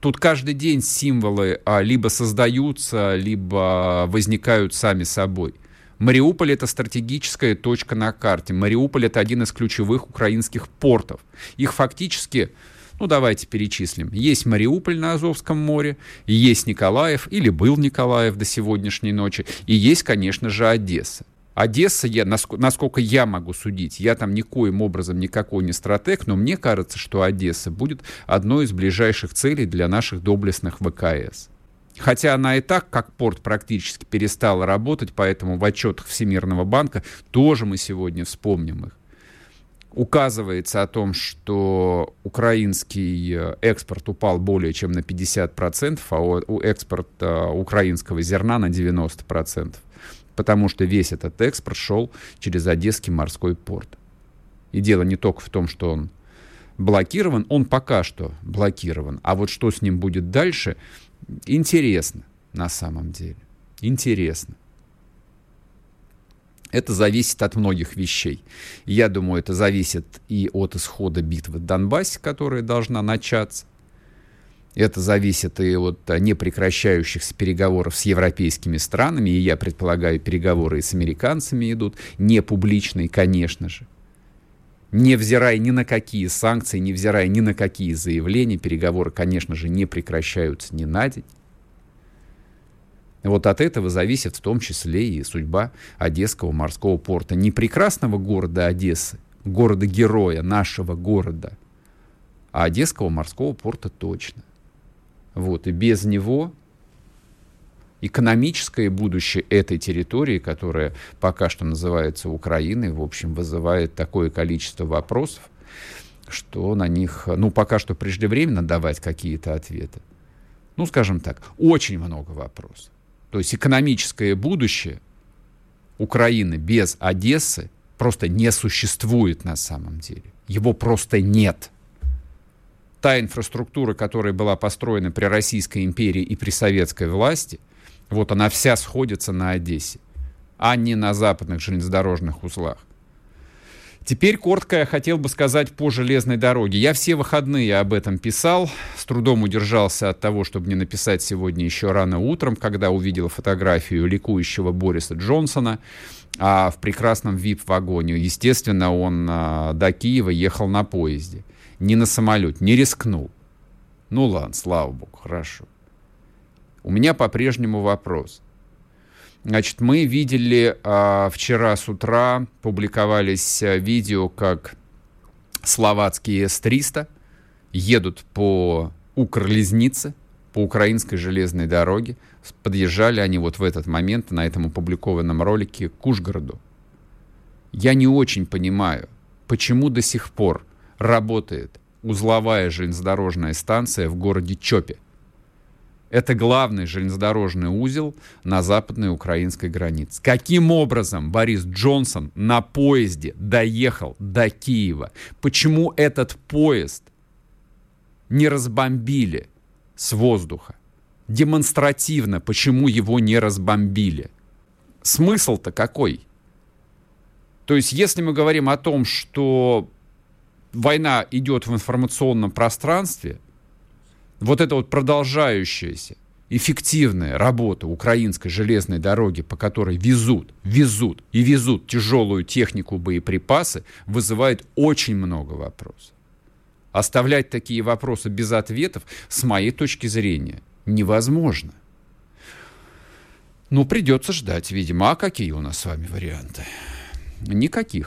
Тут 0.00 0.18
каждый 0.18 0.52
день 0.52 0.82
символы 0.82 1.62
а, 1.64 1.80
либо 1.80 2.08
создаются, 2.08 3.14
либо 3.16 4.04
возникают 4.06 4.74
сами 4.74 5.04
собой. 5.04 5.54
Мариуполь 5.98 6.52
это 6.52 6.66
стратегическая 6.66 7.54
точка 7.54 7.94
на 7.94 8.12
карте. 8.12 8.52
Мариуполь 8.52 9.06
это 9.06 9.18
один 9.18 9.44
из 9.44 9.52
ключевых 9.52 10.10
украинских 10.10 10.68
портов. 10.68 11.22
Их 11.56 11.72
фактически, 11.72 12.50
ну 13.00 13.06
давайте 13.06 13.46
перечислим. 13.46 14.10
Есть 14.12 14.44
Мариуполь 14.44 14.98
на 14.98 15.14
Азовском 15.14 15.56
море, 15.56 15.96
есть 16.26 16.66
Николаев, 16.66 17.28
или 17.30 17.48
был 17.48 17.78
Николаев 17.78 18.36
до 18.36 18.44
сегодняшней 18.44 19.12
ночи, 19.12 19.46
и 19.66 19.74
есть, 19.74 20.02
конечно 20.02 20.50
же, 20.50 20.68
Одесса. 20.68 21.24
Одесса, 21.54 22.08
я, 22.08 22.24
насколько 22.24 23.00
я 23.00 23.26
могу 23.26 23.52
судить, 23.52 24.00
я 24.00 24.16
там 24.16 24.34
никоим 24.34 24.82
образом 24.82 25.20
никакой 25.20 25.64
не 25.64 25.72
стратег, 25.72 26.26
но 26.26 26.34
мне 26.34 26.56
кажется, 26.56 26.98
что 26.98 27.22
Одесса 27.22 27.70
будет 27.70 28.02
одной 28.26 28.64
из 28.64 28.72
ближайших 28.72 29.34
целей 29.34 29.64
для 29.64 29.86
наших 29.86 30.22
доблестных 30.22 30.78
ВКС. 30.78 31.48
Хотя 31.96 32.34
она 32.34 32.56
и 32.56 32.60
так, 32.60 32.90
как 32.90 33.12
порт, 33.12 33.40
практически 33.40 34.04
перестала 34.04 34.66
работать, 34.66 35.12
поэтому 35.14 35.56
в 35.58 35.64
отчетах 35.64 36.06
Всемирного 36.06 36.64
банка 36.64 37.04
тоже 37.30 37.66
мы 37.66 37.76
сегодня 37.76 38.24
вспомним 38.24 38.86
их. 38.86 38.98
Указывается 39.92 40.82
о 40.82 40.88
том, 40.88 41.14
что 41.14 42.16
украинский 42.24 43.32
э, 43.32 43.56
экспорт 43.60 44.08
упал 44.08 44.40
более 44.40 44.72
чем 44.72 44.90
на 44.90 44.98
50%, 44.98 46.00
а 46.10 46.58
экспорт 46.64 47.08
э, 47.20 47.46
украинского 47.46 48.20
зерна 48.20 48.58
на 48.58 48.70
90% 48.70 49.76
потому 50.36 50.68
что 50.68 50.84
весь 50.84 51.12
этот 51.12 51.40
экспорт 51.40 51.76
шел 51.76 52.10
через 52.38 52.66
Одесский 52.66 53.12
морской 53.12 53.54
порт. 53.54 53.98
И 54.72 54.80
дело 54.80 55.02
не 55.02 55.16
только 55.16 55.40
в 55.40 55.48
том, 55.50 55.68
что 55.68 55.90
он 55.90 56.10
блокирован, 56.78 57.46
он 57.48 57.64
пока 57.64 58.02
что 58.02 58.34
блокирован. 58.42 59.20
А 59.22 59.34
вот 59.34 59.50
что 59.50 59.70
с 59.70 59.82
ним 59.82 59.98
будет 59.98 60.30
дальше, 60.30 60.76
интересно 61.46 62.24
на 62.52 62.68
самом 62.68 63.12
деле. 63.12 63.36
Интересно. 63.80 64.56
Это 66.70 66.92
зависит 66.92 67.40
от 67.42 67.54
многих 67.54 67.94
вещей. 67.94 68.42
Я 68.84 69.08
думаю, 69.08 69.38
это 69.38 69.54
зависит 69.54 70.20
и 70.28 70.50
от 70.52 70.74
исхода 70.74 71.22
битвы 71.22 71.60
в 71.60 71.64
Донбассе, 71.64 72.18
которая 72.18 72.62
должна 72.62 73.00
начаться. 73.00 73.66
Это 74.74 75.00
зависит 75.00 75.60
и 75.60 75.76
от 75.76 76.08
непрекращающихся 76.08 77.32
переговоров 77.34 77.94
с 77.94 78.02
европейскими 78.02 78.76
странами, 78.76 79.30
и 79.30 79.38
я 79.38 79.56
предполагаю, 79.56 80.18
переговоры 80.18 80.80
и 80.80 80.82
с 80.82 80.94
американцами 80.94 81.72
идут, 81.72 81.96
не 82.18 82.42
публичные, 82.42 83.08
конечно 83.08 83.68
же. 83.68 83.86
Невзирая 84.90 85.58
ни 85.58 85.70
на 85.70 85.84
какие 85.84 86.26
санкции, 86.28 86.78
невзирая 86.78 87.26
ни 87.26 87.40
на 87.40 87.54
какие 87.54 87.94
заявления, 87.94 88.58
переговоры, 88.58 89.10
конечно 89.10 89.54
же, 89.54 89.68
не 89.68 89.86
прекращаются 89.86 90.74
ни 90.74 90.84
на 90.84 91.08
день. 91.08 91.24
Вот 93.24 93.46
от 93.46 93.60
этого 93.60 93.90
зависит 93.90 94.36
в 94.36 94.40
том 94.40 94.60
числе 94.60 95.08
и 95.08 95.24
судьба 95.24 95.72
Одесского 95.98 96.52
морского 96.52 96.96
порта. 96.96 97.34
Не 97.34 97.50
прекрасного 97.50 98.18
города 98.18 98.66
Одессы, 98.66 99.18
города-героя 99.44 100.42
нашего 100.42 100.94
города, 100.94 101.56
а 102.52 102.64
Одесского 102.64 103.08
морского 103.08 103.52
порта 103.52 103.88
точно. 103.88 104.43
Вот, 105.34 105.66
и 105.66 105.72
без 105.72 106.04
него 106.04 106.52
экономическое 108.00 108.90
будущее 108.90 109.44
этой 109.48 109.78
территории, 109.78 110.38
которая 110.38 110.94
пока 111.20 111.48
что 111.48 111.64
называется 111.64 112.28
Украиной, 112.28 112.92
в 112.92 113.02
общем, 113.02 113.34
вызывает 113.34 113.94
такое 113.94 114.30
количество 114.30 114.84
вопросов, 114.84 115.48
что 116.28 116.74
на 116.74 116.86
них, 116.88 117.24
ну, 117.26 117.50
пока 117.50 117.78
что 117.78 117.94
преждевременно 117.94 118.62
давать 118.62 119.00
какие-то 119.00 119.54
ответы. 119.54 120.00
Ну, 120.76 120.86
скажем 120.86 121.20
так, 121.20 121.40
очень 121.58 121.98
много 121.98 122.30
вопросов. 122.30 122.90
То 123.30 123.38
есть 123.38 123.54
экономическое 123.54 124.34
будущее 124.34 125.00
Украины 125.98 126.54
без 126.54 126.96
Одессы 127.00 127.70
просто 127.98 128.28
не 128.28 128.50
существует 128.52 129.44
на 129.44 129.56
самом 129.56 130.00
деле. 130.00 130.24
Его 130.48 130.72
просто 130.72 131.20
нет. 131.20 131.70
Та 133.04 133.20
инфраструктура, 133.20 133.92
которая 133.92 134.32
была 134.32 134.56
построена 134.56 135.10
при 135.10 135.26
Российской 135.26 135.84
империи 135.84 136.22
и 136.22 136.36
при 136.36 136.48
советской 136.48 137.06
власти, 137.06 137.60
вот 138.08 138.32
она 138.32 138.48
вся 138.48 138.76
сходится 138.76 139.30
на 139.30 139.50
Одессе, 139.50 139.98
а 140.56 140.74
не 140.74 140.94
на 140.94 141.12
западных 141.12 141.60
железнодорожных 141.60 142.42
узлах. 142.42 142.78
Теперь 144.06 144.38
коротко 144.38 144.76
я 144.76 144.86
хотел 144.86 145.18
бы 145.18 145.28
сказать 145.28 145.72
по 145.72 145.90
железной 145.90 146.38
дороге. 146.38 146.78
Я 146.78 146.94
все 146.94 147.14
выходные 147.14 147.76
об 147.76 147.92
этом 147.92 148.16
писал, 148.16 148.70
с 148.96 149.04
трудом 149.04 149.42
удержался 149.42 150.08
от 150.08 150.20
того, 150.20 150.42
чтобы 150.42 150.70
не 150.70 150.74
написать 150.74 151.20
сегодня 151.20 151.62
еще 151.62 151.92
рано 151.92 152.18
утром, 152.18 152.56
когда 152.56 152.88
увидел 152.88 153.28
фотографию 153.28 154.06
ликующего 154.06 154.72
Бориса 154.72 155.12
Джонсона 155.12 155.78
а 156.38 156.70
в 156.70 156.80
прекрасном 156.80 157.36
VIP-вагоне. 157.36 158.16
Естественно, 158.16 158.96
он 158.96 159.28
а, 159.30 159.72
до 159.74 159.92
Киева 159.92 160.30
ехал 160.30 160.68
на 160.68 160.82
поезде, 160.84 161.44
не 161.84 161.96
на 161.96 162.06
самолете, 162.06 162.58
не 162.60 162.76
рискнул. 162.76 163.30
Ну 164.10 164.26
ладно, 164.26 164.54
слава 164.54 164.90
богу, 164.90 165.16
хорошо. 165.22 165.66
У 166.82 166.90
меня 166.90 167.14
по-прежнему 167.14 167.82
вопрос. 167.82 168.42
Значит, 169.44 169.80
мы 169.80 170.06
видели 170.06 170.76
а, 170.82 171.28
вчера 171.30 171.76
с 171.76 171.88
утра, 171.88 172.46
публиковались 172.62 173.62
а, 173.62 173.76
видео, 173.76 174.28
как 174.28 174.76
словацкие 175.62 176.48
С-300 176.48 177.06
едут 177.72 178.24
по 178.32 178.92
Укрлезнице, 179.14 180.14
по 180.52 180.60
украинской 180.60 181.16
железной 181.16 181.66
дороге. 181.66 182.16
Подъезжали 182.62 183.20
они 183.20 183.38
вот 183.38 183.58
в 183.58 183.62
этот 183.62 183.86
момент 183.86 184.30
на 184.30 184.46
этом 184.46 184.66
опубликованном 184.66 185.42
ролике 185.42 185.90
к 185.90 186.06
Ужгороду. 186.06 186.58
Я 187.72 187.94
не 187.94 188.06
очень 188.06 188.46
понимаю, 188.46 189.08
почему 189.46 189.90
до 189.90 190.00
сих 190.00 190.30
пор 190.30 190.64
работает 190.98 191.80
узловая 192.02 192.70
железнодорожная 192.70 193.54
станция 193.54 194.08
в 194.08 194.14
городе 194.14 194.54
Чопе. 194.54 194.98
Это 196.10 196.34
главный 196.34 196.86
железнодорожный 196.86 197.68
узел 197.68 198.14
на 198.44 198.62
западной 198.62 199.08
украинской 199.08 199.68
границе. 199.68 200.22
Каким 200.22 200.70
образом 200.70 201.32
Борис 201.32 201.64
Джонсон 201.64 202.30
на 202.36 202.60
поезде 202.60 203.34
доехал 203.36 204.14
до 204.20 204.48
Киева? 204.48 205.10
Почему 205.40 205.92
этот 205.96 206.36
поезд 206.46 207.02
не 208.28 208.48
разбомбили 208.48 209.48
с 209.96 210.12
воздуха? 210.12 210.76
Демонстративно, 211.26 212.40
почему 212.40 212.86
его 212.86 213.18
не 213.18 213.38
разбомбили? 213.38 214.30
Смысл-то 215.02 215.72
какой? 215.72 216.20
То 217.64 217.74
есть, 217.74 217.92
если 217.92 218.22
мы 218.22 218.34
говорим 218.34 218.68
о 218.68 218.76
том, 218.76 219.04
что 219.04 219.88
война 220.74 221.26
идет 221.30 221.66
в 221.66 221.72
информационном 221.72 222.50
пространстве, 222.50 223.38
вот 224.40 224.60
эта 224.60 224.74
вот 224.74 224.90
продолжающаяся 224.90 226.16
эффективная 226.50 227.38
работа 227.38 227.86
украинской 227.86 228.48
железной 228.48 228.98
дороги, 228.98 229.42
по 229.42 229.56
которой 229.56 229.96
везут, 229.96 230.52
везут 230.62 231.22
и 231.32 231.42
везут 231.42 231.86
тяжелую 231.86 232.44
технику, 232.44 232.98
боеприпасы, 232.98 233.84
вызывает 234.06 234.66
очень 234.74 235.16
много 235.16 235.54
вопросов. 235.54 236.12
Оставлять 236.92 237.50
такие 237.50 237.82
вопросы 237.82 238.28
без 238.28 238.52
ответов, 238.52 239.02
с 239.28 239.42
моей 239.42 239.72
точки 239.72 240.06
зрения, 240.06 240.60
невозможно. 240.86 241.72
Ну, 243.70 243.84
придется 243.84 244.32
ждать, 244.32 244.70
видимо. 244.70 245.10
А 245.10 245.16
какие 245.16 245.50
у 245.50 245.60
нас 245.60 245.78
с 245.78 245.86
вами 245.86 246.06
варианты? 246.06 246.62
Никаких. 247.40 248.06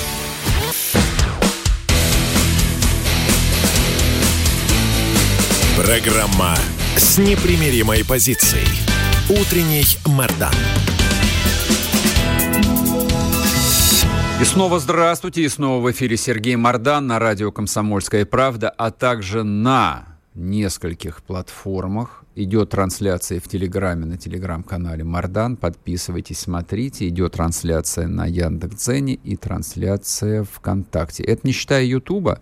Программа 5.83 6.55
с 6.95 7.17
непримиримой 7.17 8.05
позицией. 8.05 8.67
Утренний 9.31 9.83
Мордан. 10.05 10.53
И 14.39 14.45
снова 14.45 14.79
здравствуйте, 14.79 15.41
и 15.41 15.49
снова 15.49 15.81
в 15.81 15.91
эфире 15.91 16.17
Сергей 16.17 16.55
Мордан 16.55 17.07
на 17.07 17.17
радио 17.17 17.51
«Комсомольская 17.51 18.27
правда», 18.27 18.69
а 18.69 18.91
также 18.91 19.41
на 19.41 20.05
нескольких 20.35 21.23
платформах. 21.23 22.25
Идет 22.35 22.69
трансляция 22.69 23.39
в 23.39 23.47
Телеграме, 23.47 24.05
на 24.05 24.17
Телеграм-канале 24.19 25.03
Мардан. 25.03 25.57
Подписывайтесь, 25.57 26.37
смотрите. 26.37 27.07
Идет 27.07 27.33
трансляция 27.33 28.07
на 28.07 28.27
Яндекс.Дзене 28.27 29.15
и 29.15 29.35
трансляция 29.35 30.43
ВКонтакте. 30.43 31.23
Это 31.23 31.41
не 31.43 31.53
считая 31.53 31.83
Ютуба. 31.83 32.39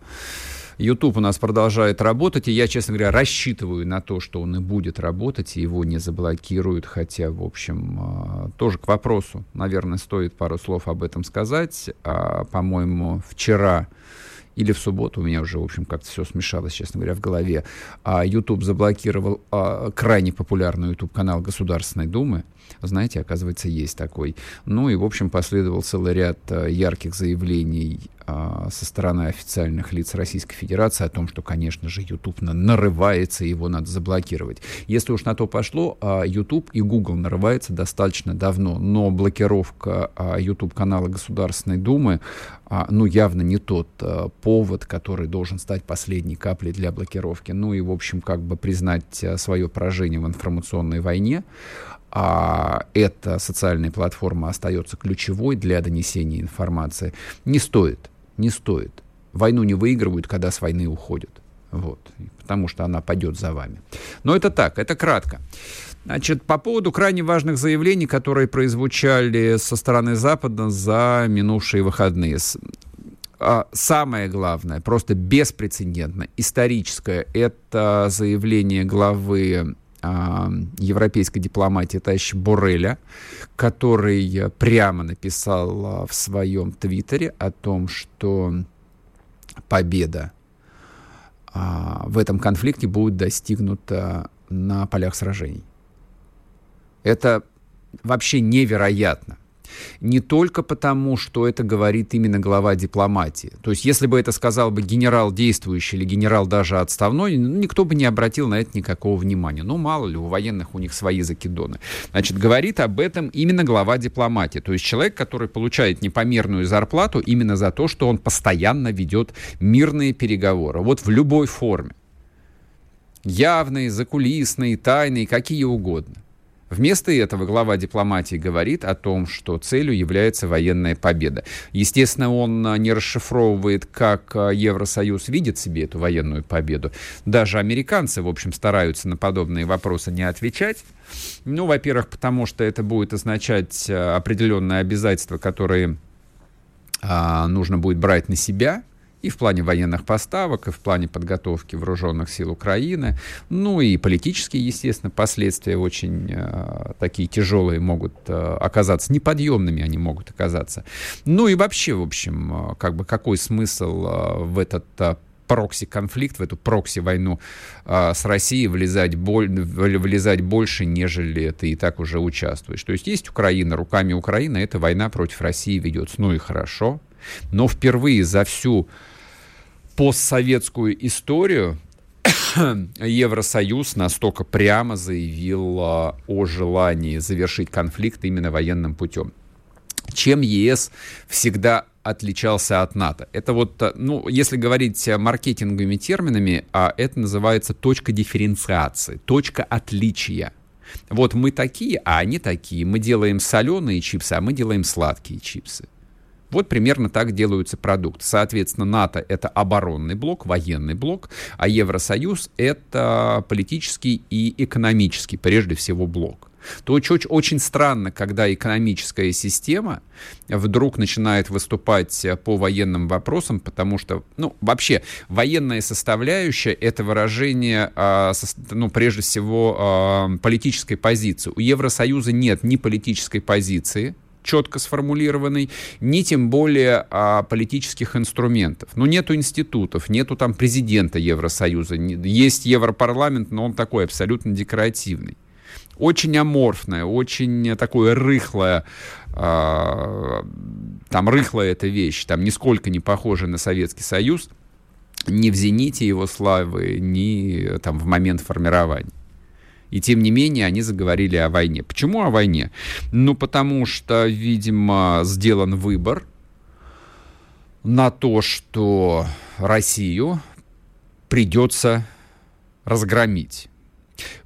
YouTube 0.79 1.17
у 1.17 1.19
нас 1.19 1.37
продолжает 1.37 2.01
работать, 2.01 2.47
и 2.47 2.53
я, 2.53 2.65
честно 2.67 2.93
говоря, 2.93 3.11
рассчитываю 3.11 3.85
на 3.85 3.99
то, 3.99 4.21
что 4.21 4.41
он 4.41 4.55
и 4.55 4.59
будет 4.59 4.97
работать, 4.97 5.57
и 5.57 5.61
его 5.61 5.83
не 5.83 5.97
заблокируют, 5.97 6.85
хотя, 6.85 7.31
в 7.31 7.43
общем, 7.43 7.99
а, 7.99 8.49
тоже 8.57 8.77
к 8.77 8.87
вопросу, 8.87 9.43
наверное, 9.53 9.97
стоит 9.97 10.37
пару 10.37 10.57
слов 10.57 10.87
об 10.87 11.03
этом 11.03 11.25
сказать. 11.25 11.89
А, 12.05 12.45
по-моему, 12.45 13.21
вчера 13.27 13.89
или 14.55 14.71
в 14.71 14.79
субботу, 14.79 15.19
у 15.19 15.23
меня 15.23 15.41
уже, 15.41 15.59
в 15.59 15.63
общем, 15.63 15.83
как-то 15.83 16.07
все 16.07 16.23
смешалось, 16.23 16.73
честно 16.73 16.99
говоря, 16.99 17.13
в 17.13 17.19
голове, 17.19 17.65
а 18.05 18.25
YouTube 18.25 18.63
заблокировал 18.63 19.41
а, 19.51 19.91
крайне 19.91 20.31
популярный 20.31 20.89
YouTube-канал 20.91 21.41
Государственной 21.41 22.07
Думы. 22.07 22.45
Знаете, 22.81 23.21
оказывается, 23.21 23.67
есть 23.67 23.97
такой. 23.97 24.35
Ну 24.65 24.89
и, 24.89 24.95
в 24.95 25.03
общем, 25.03 25.29
последовал 25.29 25.81
целый 25.81 26.13
ряд 26.13 26.39
а, 26.49 26.67
ярких 26.67 27.15
заявлений 27.15 27.99
а, 28.29 28.67
со 28.69 28.85
стороны 28.85 29.23
официальных 29.23 29.91
лиц 29.91 30.13
Российской 30.13 30.53
Федерации 30.53 31.03
о 31.03 31.09
том, 31.09 31.27
что, 31.27 31.41
конечно 31.41 31.89
же, 31.89 32.01
YouTube 32.01 32.41
нарывается, 32.41 33.43
его 33.43 33.69
надо 33.69 33.87
заблокировать. 33.87 34.61
Если 34.85 35.11
уж 35.11 35.25
на 35.25 35.33
то 35.33 35.47
пошло, 35.47 35.97
а, 35.99 36.23
YouTube 36.23 36.69
и 36.73 36.81
Google 36.81 37.15
нарывается 37.15 37.73
достаточно 37.73 38.35
давно, 38.35 38.77
но 38.77 39.09
блокировка 39.09 40.11
а, 40.15 40.37
YouTube-канала 40.39 41.07
Государственной 41.07 41.77
Думы, 41.77 42.19
ну, 42.91 43.05
явно 43.05 43.41
не 43.41 43.57
тот 43.57 43.87
повод, 44.43 44.85
который 44.85 45.27
должен 45.27 45.57
стать 45.57 45.83
последней 45.83 46.35
каплей 46.35 46.71
для 46.71 46.91
блокировки. 46.91 47.51
Ну 47.51 47.73
и, 47.73 47.81
в 47.81 47.89
общем, 47.89 48.21
как 48.21 48.41
бы 48.41 48.57
признать 48.57 49.25
свое 49.37 49.67
поражение 49.67 50.19
в 50.19 50.27
информационной 50.27 50.99
войне 50.99 51.43
а 52.11 52.85
эта 52.93 53.39
социальная 53.39 53.91
платформа 53.91 54.49
остается 54.49 54.97
ключевой 54.97 55.55
для 55.55 55.81
донесения 55.81 56.41
информации, 56.41 57.13
не 57.45 57.59
стоит 57.59 58.09
не 58.39 58.49
стоит 58.49 59.03
Войну 59.31 59.63
не 59.63 59.75
выигрывают, 59.75 60.27
когда 60.27 60.49
с 60.49 60.59
войны 60.59 60.87
уходят. 60.87 61.29
Вот, 61.71 61.99
потому 62.39 62.67
что 62.67 62.83
она 62.83 62.99
пойдет 62.99 63.37
за 63.37 63.53
вами. 63.53 63.79
Но 64.23 64.35
это 64.35 64.49
так, 64.49 64.79
это 64.79 64.95
кратко. 64.95 65.39
Значит, 66.03 66.41
по 66.41 66.57
поводу 66.57 66.91
крайне 66.91 67.21
важных 67.21 67.59
заявлений, 67.59 68.07
которые 68.07 68.47
прозвучали 68.47 69.57
со 69.57 69.75
стороны 69.75 70.15
Запада 70.15 70.71
за 70.71 71.27
минувшие 71.29 71.83
выходные. 71.83 72.39
А, 73.39 73.67
самое 73.71 74.27
главное, 74.29 74.81
просто 74.81 75.13
беспрецедентно, 75.13 76.27
историческое, 76.37 77.27
это 77.35 78.07
заявление 78.09 78.83
главы 78.83 79.75
европейской 80.01 81.39
дипломатии 81.39 81.97
товарища 81.97 82.37
Бореля, 82.37 82.97
который 83.55 84.49
прямо 84.57 85.03
написал 85.03 85.85
а, 85.85 86.05
в 86.05 86.13
своем 86.13 86.71
твиттере 86.71 87.33
о 87.37 87.51
том, 87.51 87.87
что 87.87 88.53
победа 89.67 90.31
в 91.51 92.17
этом 92.19 92.39
конфликте 92.39 92.87
будет 92.87 93.17
достигнута 93.17 94.29
на 94.49 94.85
полях 94.85 95.15
сражений. 95.15 95.63
Это 97.03 97.43
вообще 98.03 98.39
невероятно. 98.39 99.38
Не 100.01 100.19
только 100.19 100.63
потому, 100.63 101.17
что 101.17 101.47
это 101.47 101.63
говорит 101.63 102.13
именно 102.13 102.39
глава 102.39 102.75
дипломатии. 102.75 103.51
То 103.61 103.71
есть, 103.71 103.85
если 103.85 104.07
бы 104.07 104.19
это 104.19 104.31
сказал 104.31 104.71
бы 104.71 104.81
генерал 104.81 105.31
действующий 105.31 105.97
или 105.97 106.05
генерал 106.05 106.47
даже 106.47 106.79
отставной, 106.79 107.37
никто 107.37 107.85
бы 107.85 107.95
не 107.95 108.05
обратил 108.05 108.47
на 108.47 108.59
это 108.59 108.71
никакого 108.73 109.17
внимания. 109.17 109.63
Ну, 109.63 109.77
мало 109.77 110.07
ли, 110.07 110.17
у 110.17 110.25
военных 110.25 110.75
у 110.75 110.79
них 110.79 110.93
свои 110.93 111.21
закидоны. 111.21 111.79
Значит, 112.11 112.37
говорит 112.37 112.79
об 112.79 112.99
этом 112.99 113.27
именно 113.29 113.63
глава 113.63 113.97
дипломатии. 113.97 114.59
То 114.59 114.73
есть, 114.73 114.85
человек, 114.85 115.15
который 115.15 115.47
получает 115.47 116.01
непомерную 116.01 116.65
зарплату 116.65 117.19
именно 117.19 117.55
за 117.55 117.71
то, 117.71 117.87
что 117.87 118.07
он 118.07 118.17
постоянно 118.17 118.91
ведет 118.91 119.33
мирные 119.59 120.13
переговоры. 120.13 120.81
Вот 120.81 121.01
в 121.01 121.09
любой 121.09 121.47
форме. 121.47 121.91
Явные, 123.23 123.91
закулисные, 123.91 124.77
тайные, 124.77 125.27
какие 125.27 125.65
угодно. 125.65 126.15
Вместо 126.69 127.11
этого 127.11 127.45
глава 127.45 127.77
дипломатии 127.77 128.35
говорит 128.35 128.85
о 128.85 128.93
том, 128.93 129.25
что 129.25 129.57
целью 129.57 129.97
является 129.97 130.47
военная 130.47 130.95
победа. 130.95 131.43
Естественно, 131.71 132.33
он 132.33 132.65
а, 132.67 132.77
не 132.77 132.93
расшифровывает, 132.93 133.85
как 133.87 134.35
а, 134.35 134.49
Евросоюз 134.49 135.29
видит 135.29 135.57
себе 135.57 135.85
эту 135.85 135.97
военную 135.97 136.43
победу. 136.43 136.91
Даже 137.25 137.57
американцы, 137.57 138.21
в 138.21 138.27
общем, 138.27 138.53
стараются 138.53 139.07
на 139.07 139.17
подобные 139.17 139.65
вопросы 139.65 140.11
не 140.11 140.23
отвечать. 140.23 140.77
Ну, 141.43 141.65
во-первых, 141.65 142.07
потому 142.07 142.45
что 142.45 142.63
это 142.63 142.83
будет 142.83 143.13
означать 143.13 143.87
а, 143.89 144.15
определенные 144.15 144.79
обязательства, 144.79 145.37
которые 145.37 145.97
нужно 147.01 147.77
будет 147.77 147.97
брать 147.97 148.27
на 148.27 148.35
себя 148.35 148.83
и 149.21 149.29
в 149.29 149.37
плане 149.37 149.63
военных 149.63 150.05
поставок, 150.05 150.67
и 150.67 150.71
в 150.71 150.79
плане 150.79 151.07
подготовки 151.07 151.75
вооруженных 151.75 152.29
сил 152.29 152.51
Украины. 152.51 153.17
Ну 153.49 153.81
и 153.81 153.97
политические, 153.97 154.65
естественно, 154.65 155.09
последствия 155.09 155.77
очень 155.77 156.31
э, 156.31 156.93
такие 156.99 157.27
тяжелые 157.27 157.79
могут 157.79 158.13
э, 158.27 158.57
оказаться, 158.59 159.11
неподъемными 159.11 159.83
они 159.83 159.97
могут 159.97 160.29
оказаться. 160.29 160.85
Ну 161.25 161.47
и 161.47 161.55
вообще, 161.55 161.93
в 161.93 162.01
общем, 162.01 162.71
э, 162.71 162.75
как 162.75 162.95
бы 162.95 163.05
какой 163.05 163.37
смысл 163.37 164.07
э, 164.07 164.43
в 164.43 164.59
этот 164.59 164.85
э, 164.99 165.15
прокси-конфликт, 165.47 166.37
в 166.37 166.41
эту 166.41 166.55
прокси-войну 166.55 167.39
э, 167.85 168.13
с 168.13 168.23
Россией 168.23 168.67
влезать, 168.67 169.15
боль, 169.15 169.49
влезать 169.49 170.41
больше, 170.41 170.85
нежели 170.85 171.51
ты 171.51 171.71
и 171.71 171.75
так 171.75 171.99
уже 171.99 172.19
участвуешь. 172.19 172.83
То 172.83 172.93
есть 172.93 173.07
есть 173.07 173.29
Украина, 173.29 173.75
руками 173.75 174.13
Украины 174.13 174.59
эта 174.59 174.79
война 174.79 175.09
против 175.09 175.41
России 175.41 175.79
ведется. 175.79 176.15
Ну 176.19 176.33
и 176.33 176.37
хорошо. 176.37 177.01
Но 177.51 177.67
впервые 177.67 178.23
за 178.23 178.43
всю 178.43 178.87
постсоветскую 179.95 181.05
историю 181.05 181.77
Евросоюз 182.99 183.95
настолько 183.95 184.43
прямо 184.43 184.95
заявил 184.95 185.79
а, 185.79 186.17
о 186.27 186.45
желании 186.45 187.17
завершить 187.17 187.69
конфликт 187.69 188.23
именно 188.23 188.51
военным 188.51 188.95
путем. 188.95 189.33
Чем 190.13 190.41
ЕС 190.41 190.91
всегда 191.27 191.85
отличался 192.03 192.81
от 192.81 192.95
НАТО. 192.95 193.29
Это 193.33 193.53
вот, 193.53 193.81
а, 193.81 193.93
ну, 193.95 194.27
если 194.27 194.57
говорить 194.57 195.07
маркетинговыми 195.07 195.95
терминами, 195.95 196.65
а 196.71 196.93
это 196.97 197.19
называется 197.19 197.73
точка 197.73 198.11
дифференциации, 198.11 199.19
точка 199.25 199.63
отличия. 199.63 200.53
Вот 201.09 201.35
мы 201.35 201.51
такие, 201.51 202.01
а 202.03 202.19
они 202.19 202.39
такие. 202.39 202.85
Мы 202.85 202.99
делаем 202.99 203.39
соленые 203.39 204.01
чипсы, 204.01 204.33
а 204.33 204.41
мы 204.41 204.53
делаем 204.53 204.83
сладкие 204.83 205.39
чипсы. 205.39 205.87
Вот 206.51 206.69
примерно 206.69 207.09
так 207.09 207.33
делаются 207.33 207.77
продукты. 207.77 208.23
Соответственно, 208.25 208.85
НАТО— 208.85 209.23
это 209.29 209.47
оборонный 209.47 210.15
блок, 210.15 210.45
военный 210.45 210.95
блок, 210.95 211.29
а 211.57 211.67
Евросоюз— 211.67 212.49
это 212.57 213.45
политический 213.47 214.23
и 214.29 214.53
экономический, 214.57 215.37
прежде 215.37 215.75
всего, 215.75 216.07
блок 216.07 216.49
то 216.83 216.93
очень, 216.93 217.15
очень 217.29 217.59
странно, 217.59 218.11
когда 218.11 218.51
экономическая 218.53 219.31
система 219.31 220.01
вдруг 220.47 220.97
начинает 220.97 221.49
выступать 221.49 222.25
по 222.43 222.57
военным 222.57 223.07
вопросам, 223.07 223.59
потому 223.59 223.97
что, 223.97 224.23
ну, 224.37 224.55
вообще, 224.61 225.03
военная 225.27 225.81
составляющая— 225.81 226.71
это 226.81 227.03
выражение, 227.03 227.91
а, 227.95 228.33
ну, 228.71 228.89
прежде 228.89 229.21
всего, 229.21 229.75
а, 229.79 230.37
политической 230.41 230.95
позиции. 230.95 231.51
У 231.55 231.59
Евросоюза 231.59 232.31
нет 232.31 232.63
ни 232.63 232.75
политической 232.75 233.39
позиции, 233.39 234.15
четко 234.49 234.79
сформулированный, 234.79 235.69
ни 235.99 236.23
тем 236.23 236.49
более 236.49 237.05
а, 237.11 237.43
политических 237.43 238.15
инструментов. 238.15 238.89
Ну, 238.95 239.05
нету 239.05 239.35
институтов, 239.35 240.09
нету 240.09 240.35
там 240.35 240.55
президента 240.55 241.19
Евросоюза, 241.19 241.95
есть 241.95 242.65
Европарламент, 242.65 243.51
но 243.51 243.65
он 243.65 243.73
такой 243.73 244.05
абсолютно 244.05 244.51
декоративный. 244.51 245.37
Очень 245.97 246.35
аморфное, 246.37 247.03
очень 247.03 247.75
такое 247.77 248.15
рыхлое, 248.15 248.85
а, 249.33 250.43
там 251.09 251.29
рыхлая 251.29 251.73
эта 251.73 251.85
вещь, 251.85 252.25
там 252.25 252.43
нисколько 252.43 252.89
не 252.89 252.99
похожа 252.99 253.45
на 253.45 253.59
Советский 253.59 254.03
Союз, 254.03 254.49
ни 255.27 255.51
в 255.51 255.55
зените 255.55 256.07
его 256.07 256.25
славы, 256.25 256.97
ни 256.99 257.77
там 257.83 257.99
в 257.99 258.05
момент 258.05 258.41
формирования. 258.41 259.11
И 259.91 260.01
тем 260.01 260.21
не 260.21 260.31
менее 260.31 260.65
они 260.65 260.81
заговорили 260.81 261.35
о 261.35 261.49
войне. 261.49 261.83
Почему 261.83 262.23
о 262.23 262.29
войне? 262.29 262.71
Ну, 263.11 263.35
потому 263.35 263.85
что, 263.85 264.25
видимо, 264.25 265.21
сделан 265.23 265.75
выбор 265.75 266.25
на 267.83 268.11
то, 268.11 268.41
что 268.41 269.25
Россию 269.57 270.41
придется 271.27 272.05
разгромить. 272.85 273.69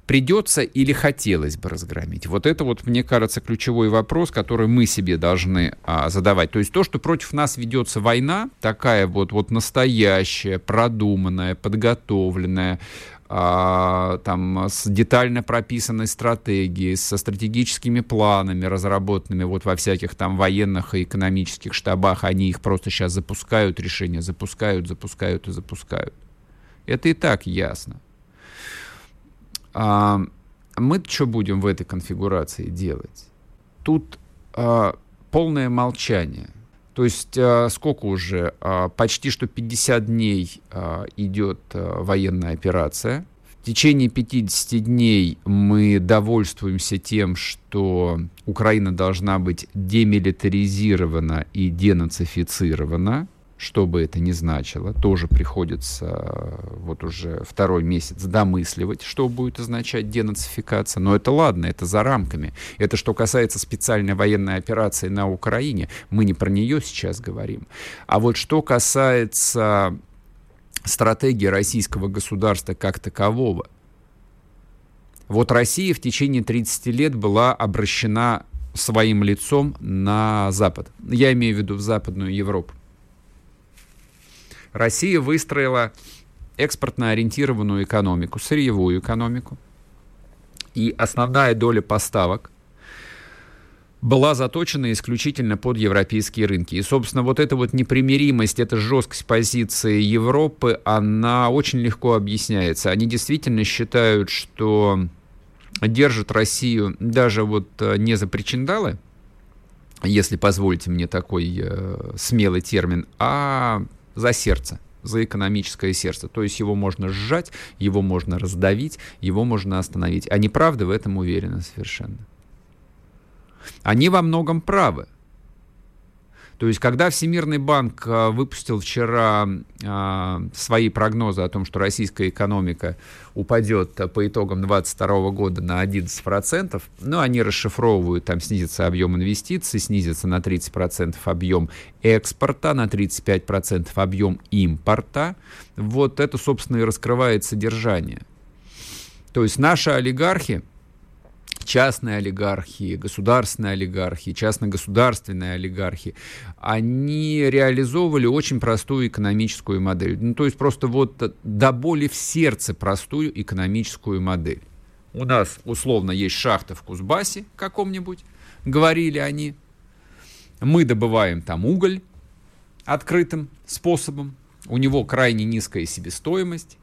Придется 0.06 0.60
или 0.60 0.92
хотелось 0.92 1.56
бы 1.56 1.70
разгромить? 1.70 2.26
Вот 2.26 2.44
это 2.46 2.62
вот, 2.62 2.86
мне 2.86 3.02
кажется, 3.02 3.40
ключевой 3.40 3.88
вопрос, 3.88 4.30
который 4.30 4.66
мы 4.66 4.84
себе 4.84 5.16
должны 5.16 5.74
а, 5.82 6.10
задавать. 6.10 6.50
То 6.50 6.58
есть 6.58 6.72
то, 6.72 6.84
что 6.84 6.98
против 6.98 7.32
нас 7.32 7.56
ведется 7.56 8.00
война, 8.00 8.50
такая 8.60 9.06
вот, 9.06 9.32
вот 9.32 9.50
настоящая, 9.50 10.58
продуманная, 10.58 11.54
подготовленная, 11.54 12.80
там, 13.28 14.66
с 14.68 14.86
детально 14.86 15.42
прописанной 15.42 16.06
стратегией, 16.06 16.94
со 16.96 17.16
стратегическими 17.16 18.00
планами, 18.00 18.66
разработанными 18.66 19.44
вот 19.44 19.64
во 19.64 19.76
всяких 19.76 20.14
там 20.14 20.36
военных 20.36 20.94
и 20.94 21.04
экономических 21.04 21.72
штабах, 21.72 22.24
они 22.24 22.48
их 22.48 22.60
просто 22.60 22.90
сейчас 22.90 23.12
запускают, 23.12 23.80
решения 23.80 24.20
запускают, 24.20 24.86
запускают 24.88 25.48
и 25.48 25.52
запускают. 25.52 26.14
Это 26.86 27.08
и 27.08 27.14
так 27.14 27.46
ясно. 27.46 28.00
А, 29.72 30.20
мы 30.76 31.02
что 31.06 31.26
будем 31.26 31.60
в 31.60 31.66
этой 31.66 31.84
конфигурации 31.84 32.68
делать? 32.68 33.28
Тут 33.82 34.18
а, 34.52 34.96
полное 35.30 35.68
молчание. 35.68 36.50
То 36.94 37.04
есть 37.04 37.36
а, 37.36 37.68
сколько 37.70 38.06
уже? 38.06 38.54
А, 38.60 38.88
почти 38.88 39.30
что 39.30 39.46
50 39.46 40.06
дней 40.06 40.62
а, 40.70 41.04
идет 41.16 41.60
военная 41.72 42.54
операция. 42.54 43.26
В 43.60 43.66
течение 43.66 44.08
50 44.08 44.84
дней 44.84 45.38
мы 45.44 45.98
довольствуемся 45.98 46.98
тем, 46.98 47.34
что 47.34 48.20
Украина 48.44 48.94
должна 48.94 49.38
быть 49.38 49.66
демилитаризирована 49.74 51.46
и 51.54 51.70
денацифицирована 51.70 53.26
что 53.64 53.86
бы 53.86 54.02
это 54.02 54.20
ни 54.20 54.30
значило, 54.32 54.92
тоже 54.92 55.26
приходится 55.26 56.06
э, 56.06 56.76
вот 56.80 57.02
уже 57.02 57.42
второй 57.48 57.82
месяц 57.82 58.22
домысливать, 58.22 59.00
что 59.00 59.28
будет 59.30 59.58
означать 59.58 60.10
денацификация. 60.10 61.00
Но 61.00 61.16
это 61.16 61.30
ладно, 61.30 61.64
это 61.64 61.86
за 61.86 62.02
рамками. 62.02 62.52
Это 62.76 62.98
что 62.98 63.14
касается 63.14 63.58
специальной 63.58 64.14
военной 64.14 64.56
операции 64.56 65.08
на 65.08 65.28
Украине, 65.28 65.88
мы 66.10 66.26
не 66.26 66.34
про 66.34 66.50
нее 66.50 66.82
сейчас 66.82 67.20
говорим. 67.20 67.66
А 68.06 68.18
вот 68.18 68.36
что 68.36 68.60
касается 68.60 69.96
стратегии 70.84 71.46
российского 71.46 72.08
государства 72.08 72.74
как 72.74 72.98
такового, 72.98 73.66
вот 75.26 75.50
Россия 75.50 75.94
в 75.94 76.00
течение 76.00 76.44
30 76.44 76.86
лет 76.88 77.14
была 77.14 77.54
обращена 77.54 78.44
своим 78.74 79.22
лицом 79.22 79.74
на 79.80 80.52
Запад. 80.52 80.90
Я 81.08 81.32
имею 81.32 81.56
в 81.56 81.58
виду 81.58 81.76
в 81.76 81.80
Западную 81.80 82.34
Европу. 82.34 82.74
Россия 84.74 85.20
выстроила 85.20 85.92
экспортно 86.56 87.10
ориентированную 87.10 87.84
экономику, 87.84 88.38
сырьевую 88.40 89.00
экономику. 89.00 89.56
И 90.74 90.92
основная 90.98 91.54
доля 91.54 91.80
поставок 91.80 92.50
была 94.02 94.34
заточена 94.34 94.92
исключительно 94.92 95.56
под 95.56 95.78
европейские 95.78 96.46
рынки. 96.46 96.74
И, 96.74 96.82
собственно, 96.82 97.22
вот 97.22 97.38
эта 97.38 97.54
вот 97.56 97.72
непримиримость, 97.72 98.58
эта 98.58 98.76
жесткость 98.76 99.24
позиции 99.24 100.02
Европы, 100.02 100.80
она 100.84 101.48
очень 101.48 101.78
легко 101.78 102.14
объясняется. 102.14 102.90
Они 102.90 103.06
действительно 103.06 103.62
считают, 103.64 104.28
что 104.28 105.06
держат 105.80 106.32
Россию 106.32 106.96
даже 106.98 107.44
вот 107.44 107.68
э, 107.78 107.96
не 107.96 108.16
за 108.16 108.26
причиндалы, 108.26 108.98
если 110.02 110.36
позволите 110.36 110.90
мне 110.90 111.06
такой 111.06 111.60
э, 111.62 112.12
смелый 112.16 112.60
термин, 112.60 113.06
а 113.18 113.84
за 114.14 114.32
сердце 114.32 114.80
за 115.04 115.22
экономическое 115.22 115.92
сердце. 115.92 116.28
То 116.28 116.42
есть 116.42 116.58
его 116.60 116.74
можно 116.74 117.10
сжать, 117.10 117.52
его 117.78 118.02
можно 118.02 118.38
раздавить, 118.38 118.98
его 119.20 119.44
можно 119.44 119.78
остановить. 119.78 120.28
Они 120.30 120.48
правда 120.48 120.86
в 120.86 120.90
этом 120.90 121.18
уверены 121.18 121.60
совершенно. 121.60 122.18
Они 123.82 124.08
во 124.08 124.22
многом 124.22 124.60
правы. 124.60 125.06
То 126.58 126.68
есть, 126.68 126.78
когда 126.78 127.10
Всемирный 127.10 127.58
банк 127.58 128.04
а, 128.06 128.30
выпустил 128.30 128.80
вчера 128.80 129.48
а, 129.84 130.42
свои 130.54 130.88
прогнозы 130.88 131.42
о 131.42 131.48
том, 131.48 131.64
что 131.64 131.78
российская 131.80 132.28
экономика 132.28 132.96
упадет 133.34 133.94
по 134.12 134.26
итогам 134.26 134.60
2022 134.60 135.30
года 135.30 135.62
на 135.62 135.84
11%, 135.84 136.80
ну, 137.00 137.18
они 137.18 137.42
расшифровывают, 137.42 138.24
там 138.24 138.40
снизится 138.40 138.86
объем 138.86 139.16
инвестиций, 139.16 139.80
снизится 139.80 140.28
на 140.28 140.38
30% 140.38 141.16
объем 141.24 141.68
экспорта, 142.02 142.72
на 142.74 142.86
35% 142.86 143.88
объем 143.96 144.40
импорта. 144.50 145.34
Вот 145.76 146.20
это, 146.20 146.38
собственно, 146.38 146.78
и 146.78 146.84
раскрывает 146.84 147.44
содержание. 147.44 148.22
То 149.32 149.42
есть 149.42 149.58
наши 149.58 149.90
олигархи, 149.90 150.62
частные 151.64 152.16
олигархи, 152.18 152.96
государственные 152.96 153.72
олигархи, 153.72 154.32
частно-государственные 154.32 155.54
олигархи, 155.54 156.14
они 156.58 157.42
реализовывали 157.48 158.26
очень 158.26 158.60
простую 158.60 159.08
экономическую 159.08 159.80
модель. 159.80 160.18
Ну, 160.20 160.34
то 160.34 160.44
есть 160.44 160.56
просто 160.56 160.86
вот 160.86 161.34
до 161.42 161.72
боли 161.72 162.08
в 162.08 162.14
сердце 162.14 162.74
простую 162.74 163.40
экономическую 163.40 164.20
модель. 164.20 164.62
У 165.12 165.24
нас 165.24 165.58
условно 165.64 166.10
есть 166.10 166.34
шахта 166.34 166.74
в 166.74 166.82
Кузбассе 166.82 167.44
каком-нибудь, 167.56 168.20
говорили 168.64 169.18
они. 169.18 169.54
Мы 170.60 170.84
добываем 170.84 171.42
там 171.42 171.64
уголь 171.64 172.00
открытым 172.84 173.48
способом. 173.66 174.36
У 174.66 174.78
него 174.78 175.04
крайне 175.04 175.44
низкая 175.44 175.84
себестоимость. 175.84 176.78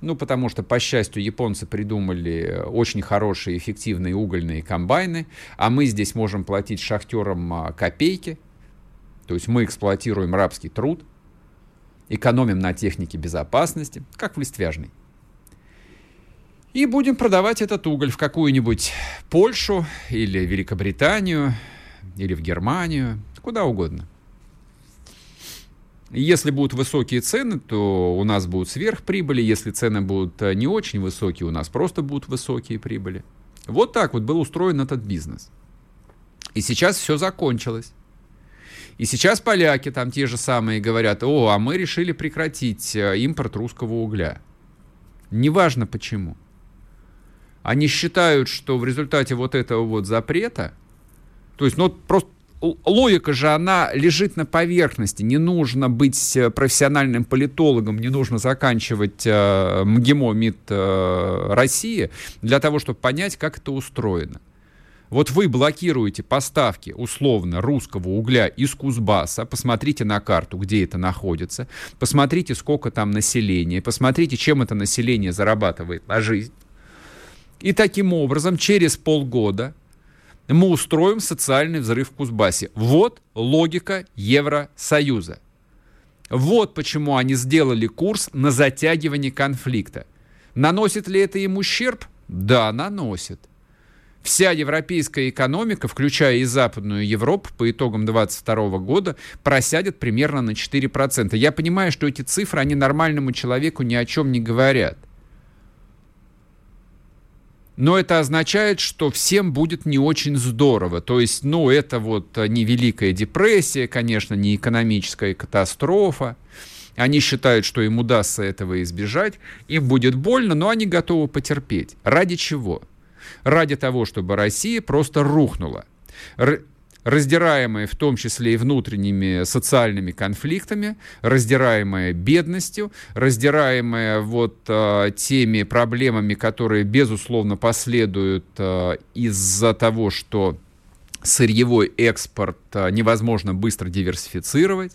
Ну, 0.00 0.16
потому 0.16 0.48
что, 0.48 0.62
по 0.62 0.78
счастью, 0.78 1.22
японцы 1.22 1.66
придумали 1.66 2.62
очень 2.66 3.02
хорошие, 3.02 3.58
эффективные 3.58 4.14
угольные 4.14 4.62
комбайны, 4.62 5.26
а 5.56 5.70
мы 5.70 5.86
здесь 5.86 6.14
можем 6.14 6.44
платить 6.44 6.80
шахтерам 6.80 7.52
а, 7.52 7.72
копейки, 7.72 8.38
то 9.26 9.34
есть 9.34 9.48
мы 9.48 9.64
эксплуатируем 9.64 10.34
рабский 10.34 10.70
труд, 10.70 11.04
экономим 12.08 12.58
на 12.58 12.72
технике 12.72 13.18
безопасности, 13.18 14.02
как 14.16 14.36
в 14.36 14.40
Листвяжной. 14.40 14.90
И 16.72 16.86
будем 16.86 17.16
продавать 17.16 17.60
этот 17.60 17.86
уголь 17.86 18.10
в 18.10 18.16
какую-нибудь 18.16 18.92
Польшу 19.30 19.84
или 20.10 20.40
Великобританию, 20.40 21.54
или 22.16 22.34
в 22.34 22.40
Германию, 22.40 23.20
куда 23.42 23.64
угодно– 23.64 24.06
если 26.10 26.50
будут 26.50 26.72
высокие 26.72 27.20
цены, 27.20 27.58
то 27.58 28.16
у 28.16 28.24
нас 28.24 28.46
будут 28.46 28.68
сверхприбыли. 28.70 29.42
Если 29.42 29.70
цены 29.70 30.00
будут 30.00 30.40
э, 30.40 30.54
не 30.54 30.66
очень 30.66 31.00
высокие, 31.00 31.46
у 31.46 31.50
нас 31.50 31.68
просто 31.68 32.02
будут 32.02 32.28
высокие 32.28 32.78
прибыли. 32.78 33.24
Вот 33.66 33.92
так 33.92 34.14
вот 34.14 34.22
был 34.22 34.40
устроен 34.40 34.80
этот 34.80 35.00
бизнес. 35.00 35.50
И 36.54 36.62
сейчас 36.62 36.96
все 36.96 37.18
закончилось. 37.18 37.92
И 38.96 39.04
сейчас 39.04 39.40
поляки 39.40 39.90
там 39.90 40.10
те 40.10 40.26
же 40.26 40.36
самые 40.36 40.80
говорят, 40.80 41.22
о, 41.22 41.48
а 41.48 41.58
мы 41.58 41.76
решили 41.76 42.12
прекратить 42.12 42.96
э, 42.96 43.18
импорт 43.18 43.54
русского 43.56 43.94
угля. 43.94 44.40
Неважно 45.30 45.86
почему. 45.86 46.36
Они 47.62 47.86
считают, 47.86 48.48
что 48.48 48.78
в 48.78 48.84
результате 48.84 49.34
вот 49.34 49.54
этого 49.54 49.84
вот 49.84 50.06
запрета, 50.06 50.72
то 51.56 51.66
есть, 51.66 51.76
ну, 51.76 51.90
просто 51.90 52.30
логика 52.60 53.32
же, 53.32 53.48
она 53.48 53.90
лежит 53.92 54.36
на 54.36 54.46
поверхности. 54.46 55.22
Не 55.22 55.38
нужно 55.38 55.88
быть 55.88 56.36
э, 56.36 56.50
профессиональным 56.50 57.24
политологом, 57.24 57.98
не 57.98 58.08
нужно 58.08 58.38
заканчивать 58.38 59.22
э, 59.26 59.84
МГИМО 59.84 60.32
МИД 60.32 60.56
э, 60.68 61.46
России 61.50 62.10
для 62.42 62.60
того, 62.60 62.78
чтобы 62.78 62.98
понять, 62.98 63.36
как 63.36 63.58
это 63.58 63.72
устроено. 63.72 64.40
Вот 65.10 65.30
вы 65.30 65.48
блокируете 65.48 66.22
поставки, 66.22 66.90
условно, 66.90 67.62
русского 67.62 68.08
угля 68.08 68.46
из 68.46 68.74
Кузбасса, 68.74 69.46
посмотрите 69.46 70.04
на 70.04 70.20
карту, 70.20 70.58
где 70.58 70.84
это 70.84 70.98
находится, 70.98 71.66
посмотрите, 71.98 72.54
сколько 72.54 72.90
там 72.90 73.10
населения, 73.10 73.80
посмотрите, 73.80 74.36
чем 74.36 74.60
это 74.60 74.74
население 74.74 75.32
зарабатывает 75.32 76.06
на 76.08 76.20
жизнь. 76.20 76.52
И 77.60 77.72
таким 77.72 78.12
образом, 78.12 78.58
через 78.58 78.96
полгода 78.96 79.74
мы 80.52 80.68
устроим 80.68 81.20
социальный 81.20 81.80
взрыв 81.80 82.08
в 82.08 82.12
Кузбассе. 82.12 82.70
Вот 82.74 83.20
логика 83.34 84.06
Евросоюза. 84.16 85.40
Вот 86.30 86.74
почему 86.74 87.16
они 87.16 87.34
сделали 87.34 87.86
курс 87.86 88.30
на 88.32 88.50
затягивание 88.50 89.30
конфликта. 89.30 90.06
Наносит 90.54 91.08
ли 91.08 91.20
это 91.20 91.38
им 91.38 91.56
ущерб? 91.56 92.04
Да, 92.28 92.72
наносит. 92.72 93.40
Вся 94.22 94.50
европейская 94.50 95.28
экономика, 95.28 95.88
включая 95.88 96.36
и 96.36 96.44
Западную 96.44 97.06
Европу, 97.06 97.50
по 97.56 97.70
итогам 97.70 98.04
2022 98.04 98.78
года 98.78 99.16
просядет 99.42 99.98
примерно 99.98 100.42
на 100.42 100.50
4%. 100.50 101.36
Я 101.36 101.52
понимаю, 101.52 101.92
что 101.92 102.06
эти 102.06 102.22
цифры, 102.22 102.60
они 102.60 102.74
нормальному 102.74 103.32
человеку 103.32 103.84
ни 103.84 103.94
о 103.94 104.04
чем 104.04 104.32
не 104.32 104.40
говорят 104.40 104.98
но 107.78 107.96
это 107.96 108.18
означает, 108.18 108.80
что 108.80 109.08
всем 109.08 109.52
будет 109.52 109.86
не 109.86 110.00
очень 110.00 110.36
здорово. 110.36 111.00
То 111.00 111.20
есть, 111.20 111.44
ну, 111.44 111.70
это 111.70 112.00
вот 112.00 112.36
не 112.36 112.64
Великая 112.64 113.12
депрессия, 113.12 113.86
конечно, 113.86 114.34
не 114.34 114.56
экономическая 114.56 115.32
катастрофа. 115.32 116.36
Они 116.96 117.20
считают, 117.20 117.64
что 117.64 117.80
им 117.80 118.00
удастся 118.00 118.42
этого 118.42 118.82
избежать. 118.82 119.34
Им 119.68 119.86
будет 119.86 120.16
больно, 120.16 120.56
но 120.56 120.70
они 120.70 120.86
готовы 120.86 121.28
потерпеть. 121.28 121.94
Ради 122.02 122.34
чего? 122.34 122.82
Ради 123.44 123.76
того, 123.76 124.04
чтобы 124.06 124.34
Россия 124.34 124.82
просто 124.82 125.22
рухнула 125.22 125.84
раздираемая 127.08 127.86
в 127.86 127.96
том 127.96 128.16
числе 128.16 128.54
и 128.54 128.56
внутренними 128.58 129.44
социальными 129.44 130.10
конфликтами, 130.10 130.96
раздираемая 131.22 132.12
бедностью, 132.12 132.92
раздираемая 133.14 134.20
вот 134.20 134.58
э, 134.68 135.10
теми 135.16 135.62
проблемами, 135.62 136.34
которые, 136.34 136.84
безусловно, 136.84 137.56
последуют 137.56 138.44
э, 138.58 138.96
из-за 139.14 139.72
того, 139.72 140.10
что 140.10 140.58
сырьевой 141.22 141.90
экспорт 141.96 142.58
э, 142.74 142.90
невозможно 142.90 143.54
быстро 143.54 143.88
диверсифицировать, 143.88 144.92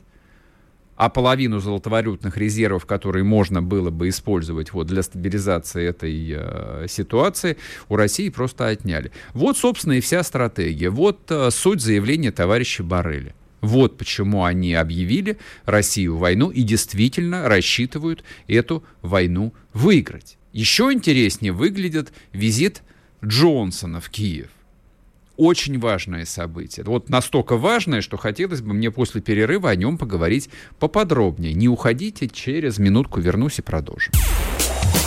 а 0.95 1.09
половину 1.09 1.59
золотовалютных 1.59 2.37
резервов, 2.37 2.85
которые 2.85 3.23
можно 3.23 3.61
было 3.61 3.89
бы 3.89 4.09
использовать 4.09 4.73
вот 4.73 4.87
для 4.87 5.03
стабилизации 5.03 5.87
этой 5.87 6.33
э, 6.35 6.85
ситуации, 6.87 7.57
у 7.89 7.95
России 7.95 8.29
просто 8.29 8.67
отняли. 8.67 9.11
Вот, 9.33 9.57
собственно, 9.57 9.93
и 9.93 10.01
вся 10.01 10.23
стратегия. 10.23 10.89
Вот 10.89 11.19
э, 11.29 11.49
суть 11.51 11.81
заявления 11.81 12.31
товарища 12.31 12.83
Барреля. 12.83 13.33
Вот 13.61 13.97
почему 13.97 14.43
они 14.43 14.73
объявили 14.73 15.37
Россию 15.65 16.17
войну 16.17 16.49
и 16.49 16.63
действительно 16.63 17.47
рассчитывают 17.47 18.23
эту 18.47 18.83
войну 19.01 19.53
выиграть. 19.73 20.37
Еще 20.51 20.91
интереснее 20.91 21.53
выглядит 21.53 22.11
визит 22.33 22.83
Джонсона 23.23 24.01
в 24.01 24.09
Киев 24.09 24.49
очень 25.37 25.79
важное 25.79 26.25
событие. 26.25 26.85
Вот 26.85 27.09
настолько 27.09 27.57
важное, 27.57 28.01
что 28.01 28.17
хотелось 28.17 28.61
бы 28.61 28.73
мне 28.73 28.91
после 28.91 29.21
перерыва 29.21 29.69
о 29.69 29.75
нем 29.75 29.97
поговорить 29.97 30.49
поподробнее. 30.79 31.53
Не 31.53 31.67
уходите, 31.67 32.27
через 32.27 32.77
минутку 32.77 33.19
вернусь 33.19 33.59
и 33.59 33.61
продолжим. 33.61 34.13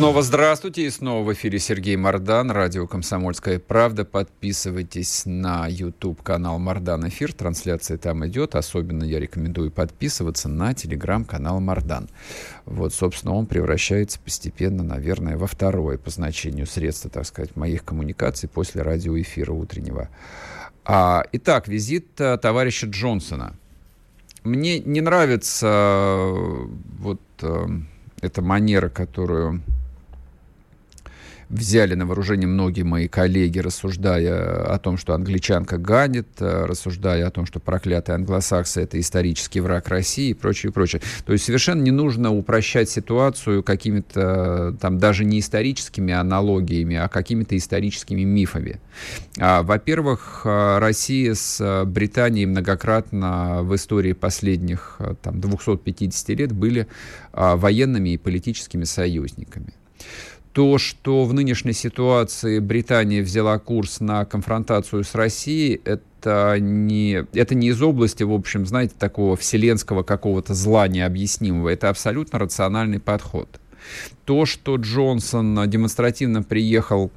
Снова 0.00 0.22
здравствуйте, 0.22 0.86
и 0.86 0.90
снова 0.90 1.22
в 1.22 1.32
эфире 1.34 1.58
Сергей 1.58 1.94
Мордан, 1.94 2.50
радио 2.50 2.86
«Комсомольская 2.86 3.58
правда». 3.58 4.06
Подписывайтесь 4.06 5.24
на 5.26 5.66
YouTube-канал 5.66 6.58
Мордан 6.58 7.06
Эфир, 7.08 7.34
трансляция 7.34 7.98
там 7.98 8.26
идет. 8.26 8.54
Особенно 8.54 9.04
я 9.04 9.20
рекомендую 9.20 9.70
подписываться 9.70 10.48
на 10.48 10.72
телеграм-канал 10.72 11.60
Мордан. 11.60 12.08
Вот, 12.64 12.94
собственно, 12.94 13.34
он 13.34 13.44
превращается 13.44 14.18
постепенно, 14.18 14.82
наверное, 14.82 15.36
во 15.36 15.46
второе 15.46 15.98
по 15.98 16.08
значению 16.08 16.66
средства, 16.66 17.10
так 17.10 17.26
сказать, 17.26 17.54
моих 17.54 17.84
коммуникаций 17.84 18.48
после 18.48 18.80
радиоэфира 18.80 19.52
утреннего. 19.52 20.08
А, 20.86 21.24
итак, 21.32 21.68
визит 21.68 22.18
а, 22.18 22.38
товарища 22.38 22.86
Джонсона. 22.86 23.54
Мне 24.44 24.78
не 24.78 25.02
нравится 25.02 25.66
а, 25.68 26.70
вот 26.98 27.20
а, 27.42 27.66
эта 28.22 28.40
манера, 28.40 28.88
которую 28.88 29.60
взяли 31.50 31.94
на 31.94 32.06
вооружение 32.06 32.46
многие 32.46 32.82
мои 32.82 33.08
коллеги, 33.08 33.58
рассуждая 33.58 34.72
о 34.72 34.78
том, 34.78 34.96
что 34.96 35.14
англичанка 35.14 35.78
ганит, 35.78 36.28
э, 36.38 36.64
рассуждая 36.64 37.26
о 37.26 37.30
том, 37.30 37.44
что 37.44 37.58
проклятые 37.58 38.14
англосаксы— 38.14 38.80
это 38.82 38.98
исторический 39.00 39.60
враг 39.60 39.88
России 39.88 40.30
и 40.30 40.34
прочее, 40.34 40.70
и 40.70 40.72
прочее. 40.72 41.02
То 41.26 41.32
есть 41.32 41.44
совершенно 41.44 41.82
не 41.82 41.90
нужно 41.90 42.32
упрощать 42.32 42.88
ситуацию 42.88 43.62
какими-то 43.62 44.76
там 44.80 44.98
даже 44.98 45.24
не 45.24 45.40
историческими 45.40 46.14
аналогиями, 46.14 46.96
а 46.96 47.08
какими-то 47.08 47.56
историческими 47.56 48.22
мифами. 48.22 48.80
А, 49.38 49.62
во-первых, 49.62 50.42
э, 50.44 50.78
Россия 50.78 51.34
с 51.34 51.84
Британией 51.84 52.46
многократно 52.46 53.62
в 53.62 53.74
истории 53.74 54.12
последних 54.12 54.96
э, 55.00 55.14
там, 55.20 55.40
250 55.40 56.28
лет 56.30 56.52
были 56.52 56.86
а, 57.32 57.56
военными 57.56 58.10
и 58.10 58.18
политическими 58.18 58.84
союзниками 58.84 59.74
то, 60.52 60.78
что 60.78 61.24
в 61.24 61.32
нынешней 61.32 61.72
ситуации 61.72 62.58
Британия 62.58 63.22
взяла 63.22 63.58
курс 63.58 64.00
на 64.00 64.24
конфронтацию 64.24 65.04
с 65.04 65.14
Россией, 65.14 65.80
это 65.84 66.56
не, 66.58 67.24
это 67.32 67.54
не 67.54 67.68
из 67.68 67.80
области, 67.80 68.24
в 68.24 68.32
общем, 68.32 68.66
знаете, 68.66 68.94
такого 68.98 69.36
вселенского 69.36 70.02
какого-то 70.02 70.54
зла 70.54 70.88
необъяснимого. 70.88 71.68
Это 71.68 71.88
абсолютно 71.88 72.38
рациональный 72.38 72.98
подход. 72.98 73.48
То, 74.24 74.44
что 74.44 74.76
Джонсон 74.76 75.68
демонстративно 75.68 76.42
приехал 76.42 77.10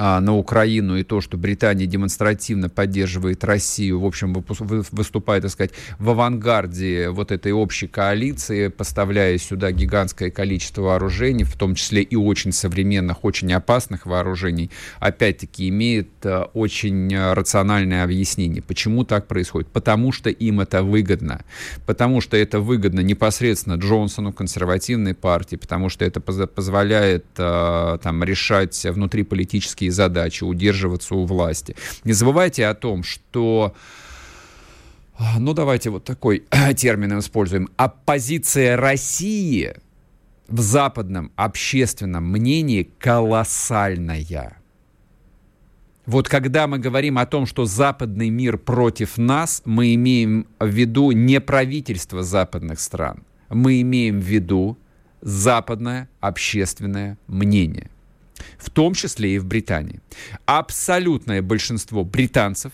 а, 0.00 0.20
на 0.20 0.36
Украину 0.36 0.96
и 0.96 1.02
то, 1.02 1.20
что 1.20 1.36
Британия 1.36 1.86
демонстративно 1.86 2.68
поддерживает 2.68 3.42
Россию, 3.42 3.98
в 3.98 4.06
общем, 4.06 4.32
выступает, 4.32 5.42
так 5.42 5.50
сказать, 5.50 5.72
в 5.98 6.10
авангарде 6.10 7.10
вот 7.10 7.32
этой 7.32 7.50
общей 7.50 7.88
коалиции, 7.88 8.68
поставляя 8.68 9.36
сюда 9.38 9.72
гигантское 9.72 10.30
количество 10.30 10.82
вооружений, 10.82 11.42
в 11.42 11.56
том 11.56 11.74
числе 11.74 12.02
и 12.02 12.14
очень 12.14 12.52
современных, 12.52 13.24
очень 13.24 13.52
опасных 13.52 14.06
вооружений, 14.06 14.70
опять-таки 15.00 15.68
имеет 15.68 16.08
а, 16.24 16.44
очень 16.54 17.12
рациональное 17.32 18.04
объяснение. 18.04 18.62
Почему 18.62 19.02
так 19.02 19.26
происходит? 19.26 19.68
Потому 19.68 20.12
что 20.12 20.30
им 20.30 20.60
это 20.60 20.84
выгодно. 20.84 21.44
Потому 21.86 22.20
что 22.20 22.36
это 22.36 22.60
выгодно 22.60 23.00
непосредственно 23.00 23.74
Джонсону, 23.74 24.32
консервативной 24.32 25.14
партии, 25.14 25.56
потому 25.56 25.88
что 25.88 26.04
это 26.04 26.20
позволяет 26.20 27.26
а, 27.36 27.98
там 27.98 28.22
решать 28.22 28.84
внутриполитические 28.84 29.87
политические 29.88 29.92
задачи, 29.92 30.44
удерживаться 30.44 31.14
у 31.14 31.24
власти. 31.24 31.74
Не 32.04 32.12
забывайте 32.12 32.66
о 32.66 32.74
том, 32.74 33.02
что 33.02 33.74
ну 35.38 35.52
давайте 35.54 35.90
вот 35.90 36.04
такой 36.04 36.44
термин 36.76 37.18
используем. 37.18 37.68
Оппозиция 37.76 38.76
России 38.76 39.74
в 40.48 40.60
западном 40.60 41.30
общественном 41.36 42.24
мнении 42.24 42.90
колоссальная. 42.98 44.56
Вот 46.06 46.28
когда 46.28 46.66
мы 46.66 46.78
говорим 46.78 47.18
о 47.18 47.26
том, 47.26 47.46
что 47.46 47.66
западный 47.66 48.30
мир 48.30 48.56
против 48.56 49.18
нас, 49.18 49.62
мы 49.66 49.94
имеем 49.94 50.46
в 50.58 50.68
виду 50.68 51.12
не 51.12 51.40
правительство 51.40 52.22
западных 52.22 52.80
стран, 52.80 53.22
мы 53.50 53.82
имеем 53.82 54.20
в 54.20 54.24
виду 54.24 54.76
западное 55.20 56.08
общественное 56.20 57.18
мнение 57.26 57.90
в 58.56 58.70
том 58.70 58.94
числе 58.94 59.36
и 59.36 59.38
в 59.38 59.44
Британии. 59.44 60.00
Абсолютное 60.46 61.42
большинство 61.42 62.04
британцев 62.04 62.72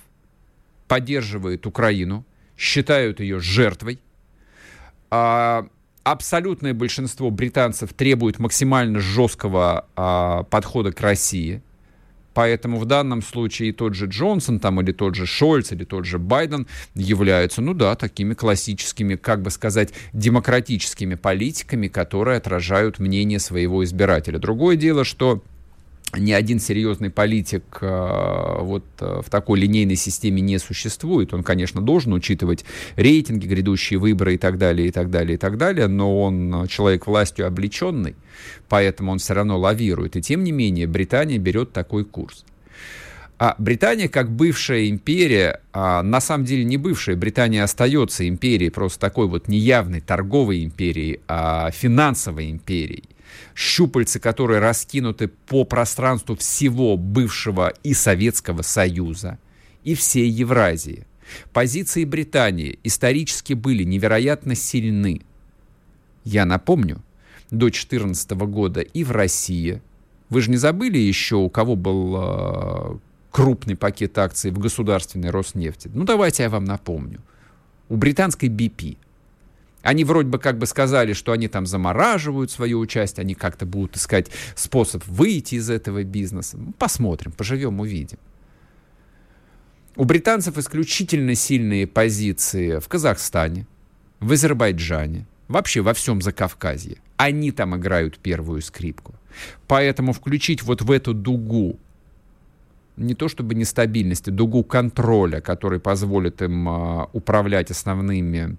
поддерживает 0.89 1.67
Украину, 1.67 2.25
считают 2.57 3.21
ее 3.21 3.41
жертвой. 3.41 3.99
А, 5.11 5.67
абсолютное 6.03 6.75
большинство 6.75 7.31
британцев 7.31 7.93
требует 7.93 8.39
максимально 8.39 9.01
жесткого 9.01 9.87
а, 9.97 10.45
подхода 10.45 10.93
к 10.93 11.01
России. 11.01 11.63
Поэтому 12.35 12.79
в 12.79 12.85
данном 12.85 13.23
случае 13.23 13.69
и 13.69 13.73
тот 13.73 13.95
же 13.95 14.07
Джонсон, 14.07 14.59
там, 14.59 14.81
или 14.81 14.91
тот 14.91 15.15
же 15.15 15.25
Шольц, 15.25 15.71
или 15.71 15.85
тот 15.85 16.05
же 16.05 16.19
Байден 16.19 16.67
являются, 16.95 17.63
ну 17.63 17.75
да, 17.75 17.95
такими 17.95 18.35
классическими, 18.35 19.15
как 19.15 19.41
бы 19.41 19.51
сказать, 19.51 19.95
демократическими 20.13 21.15
политиками, 21.15 21.87
которые 21.87 22.39
отражают 22.39 22.99
мнение 22.99 23.39
своего 23.39 23.85
избирателя. 23.85 24.39
Другое 24.41 24.75
дело, 24.75 25.05
что 25.05 25.45
ни 26.19 26.33
один 26.33 26.61
серьезный 26.61 27.11
политик 27.11 27.79
э, 27.81 28.59
вот 28.61 28.85
э, 29.01 29.21
в 29.25 29.31
такой 29.31 29.61
линейной 29.61 29.97
системе 29.97 30.41
не 30.41 30.59
существует. 30.59 31.35
Он, 31.35 31.43
конечно, 31.43 31.81
должен 31.81 32.13
учитывать 32.13 32.65
рейтинги, 32.97 33.47
грядущие 33.47 33.99
выборы 33.99 34.35
и 34.35 34.39
так 34.39 34.59
далее, 34.59 34.89
и 34.89 34.91
так 34.91 35.11
далее, 35.11 35.35
и 35.35 35.39
так 35.39 35.57
далее, 35.57 35.87
но 35.87 36.23
он 36.23 36.67
человек 36.69 37.07
властью 37.07 37.47
облеченный, 37.47 38.17
поэтому 38.69 39.13
он 39.13 39.19
все 39.19 39.35
равно 39.35 39.59
лавирует. 39.59 40.17
И 40.17 40.23
тем 40.23 40.45
не 40.45 40.53
менее 40.53 40.87
Британия 40.87 41.39
берет 41.39 41.73
такой 41.73 42.05
курс. 42.05 42.45
А 43.39 43.57
Британия, 43.59 44.09
как 44.09 44.31
бывшая 44.31 44.89
империя, 44.89 45.61
а 45.73 46.03
на 46.03 46.21
самом 46.21 46.45
деле 46.45 46.65
не 46.65 46.77
бывшая, 46.77 47.17
Британия 47.17 47.65
остается 47.65 48.29
империей, 48.29 48.71
просто 48.71 49.01
такой 49.01 49.27
вот 49.27 49.49
неявной 49.49 50.01
торговой 50.01 50.63
империей, 50.63 51.21
а 51.27 51.71
финансовой 51.73 52.51
империей 52.51 53.05
щупальцы, 53.55 54.19
которые 54.19 54.61
раскинуты 54.61 55.29
по 55.29 55.65
пространству 55.65 56.37
всего 56.37 56.97
бывшего 56.97 57.73
и 57.83 57.95
Советского 57.95 58.63
Союза, 58.63 59.39
и 59.85 59.95
всей 59.95 60.29
Евразии. 60.29 61.07
Позиции 61.53 62.05
Британии 62.05 62.79
исторически 62.83 63.55
были 63.55 63.85
невероятно 63.85 64.55
сильны. 64.55 65.23
Я 66.25 66.45
напомню, 66.45 67.03
до 67.51 67.67
2014 67.67 68.31
года 68.33 68.81
и 68.81 69.05
в 69.05 69.11
России. 69.11 69.81
Вы 70.29 70.41
же 70.41 70.51
не 70.51 70.57
забыли 70.57 70.99
еще, 70.99 71.37
у 71.37 71.49
кого 71.49 71.77
был 71.77 72.17
э, 72.17 72.99
крупный 73.31 73.77
пакет 73.77 74.19
акций 74.19 74.51
в 74.51 74.59
государственной 74.59 75.31
Роснефти? 75.31 75.91
Ну, 75.93 76.05
давайте 76.05 76.43
я 76.43 76.51
вам 76.51 76.65
напомню. 76.65 77.21
У 77.89 77.97
британской 77.97 78.49
BP– 78.49 78.97
они 79.85 80.03
вроде 80.05 80.29
бы 80.29 80.39
как 80.39 80.59
бы 80.59 80.67
сказали, 80.67 81.13
что 81.13 81.33
они 81.33 81.47
там 81.47 81.67
замораживают 81.67 82.51
свое 82.51 82.77
участие, 82.77 83.23
они 83.23 83.35
как-то 83.35 83.67
будут 83.67 83.97
искать 83.97 84.31
способ 84.57 85.07
выйти 85.07 85.57
из 85.57 85.71
этого 85.71 86.03
бизнеса. 86.03 86.57
Ну, 86.57 86.73
посмотрим, 86.73 87.33
поживем, 87.33 87.79
увидим. 87.81 88.19
У 89.97 90.05
британцев 90.05 90.59
исключительно 90.59 91.35
сильные 91.35 91.87
позиции 91.87 92.81
в 92.81 92.89
Казахстане, 92.89 93.67
в 94.19 94.33
Азербайджане, 94.33 95.27
вообще 95.49 95.83
во 95.83 95.93
всем 95.93 96.21
Закавказье. 96.21 96.97
Они 97.17 97.53
там 97.53 97.77
играют 97.77 98.19
первую 98.19 98.63
скрипку. 98.63 99.15
Поэтому 99.69 100.13
включить 100.13 100.63
вот 100.63 100.83
в 100.83 100.91
эту 100.91 101.15
дугу 101.15 101.79
не 102.97 103.15
то 103.15 103.29
чтобы 103.29 103.55
нестабильности, 103.55 104.31
дугу 104.31 104.63
контроля, 104.63 105.41
который 105.41 105.81
позволит 105.81 106.43
им 106.43 106.69
а, 106.69 107.11
управлять 107.13 107.71
основными 107.71 108.39
а, 108.39 108.57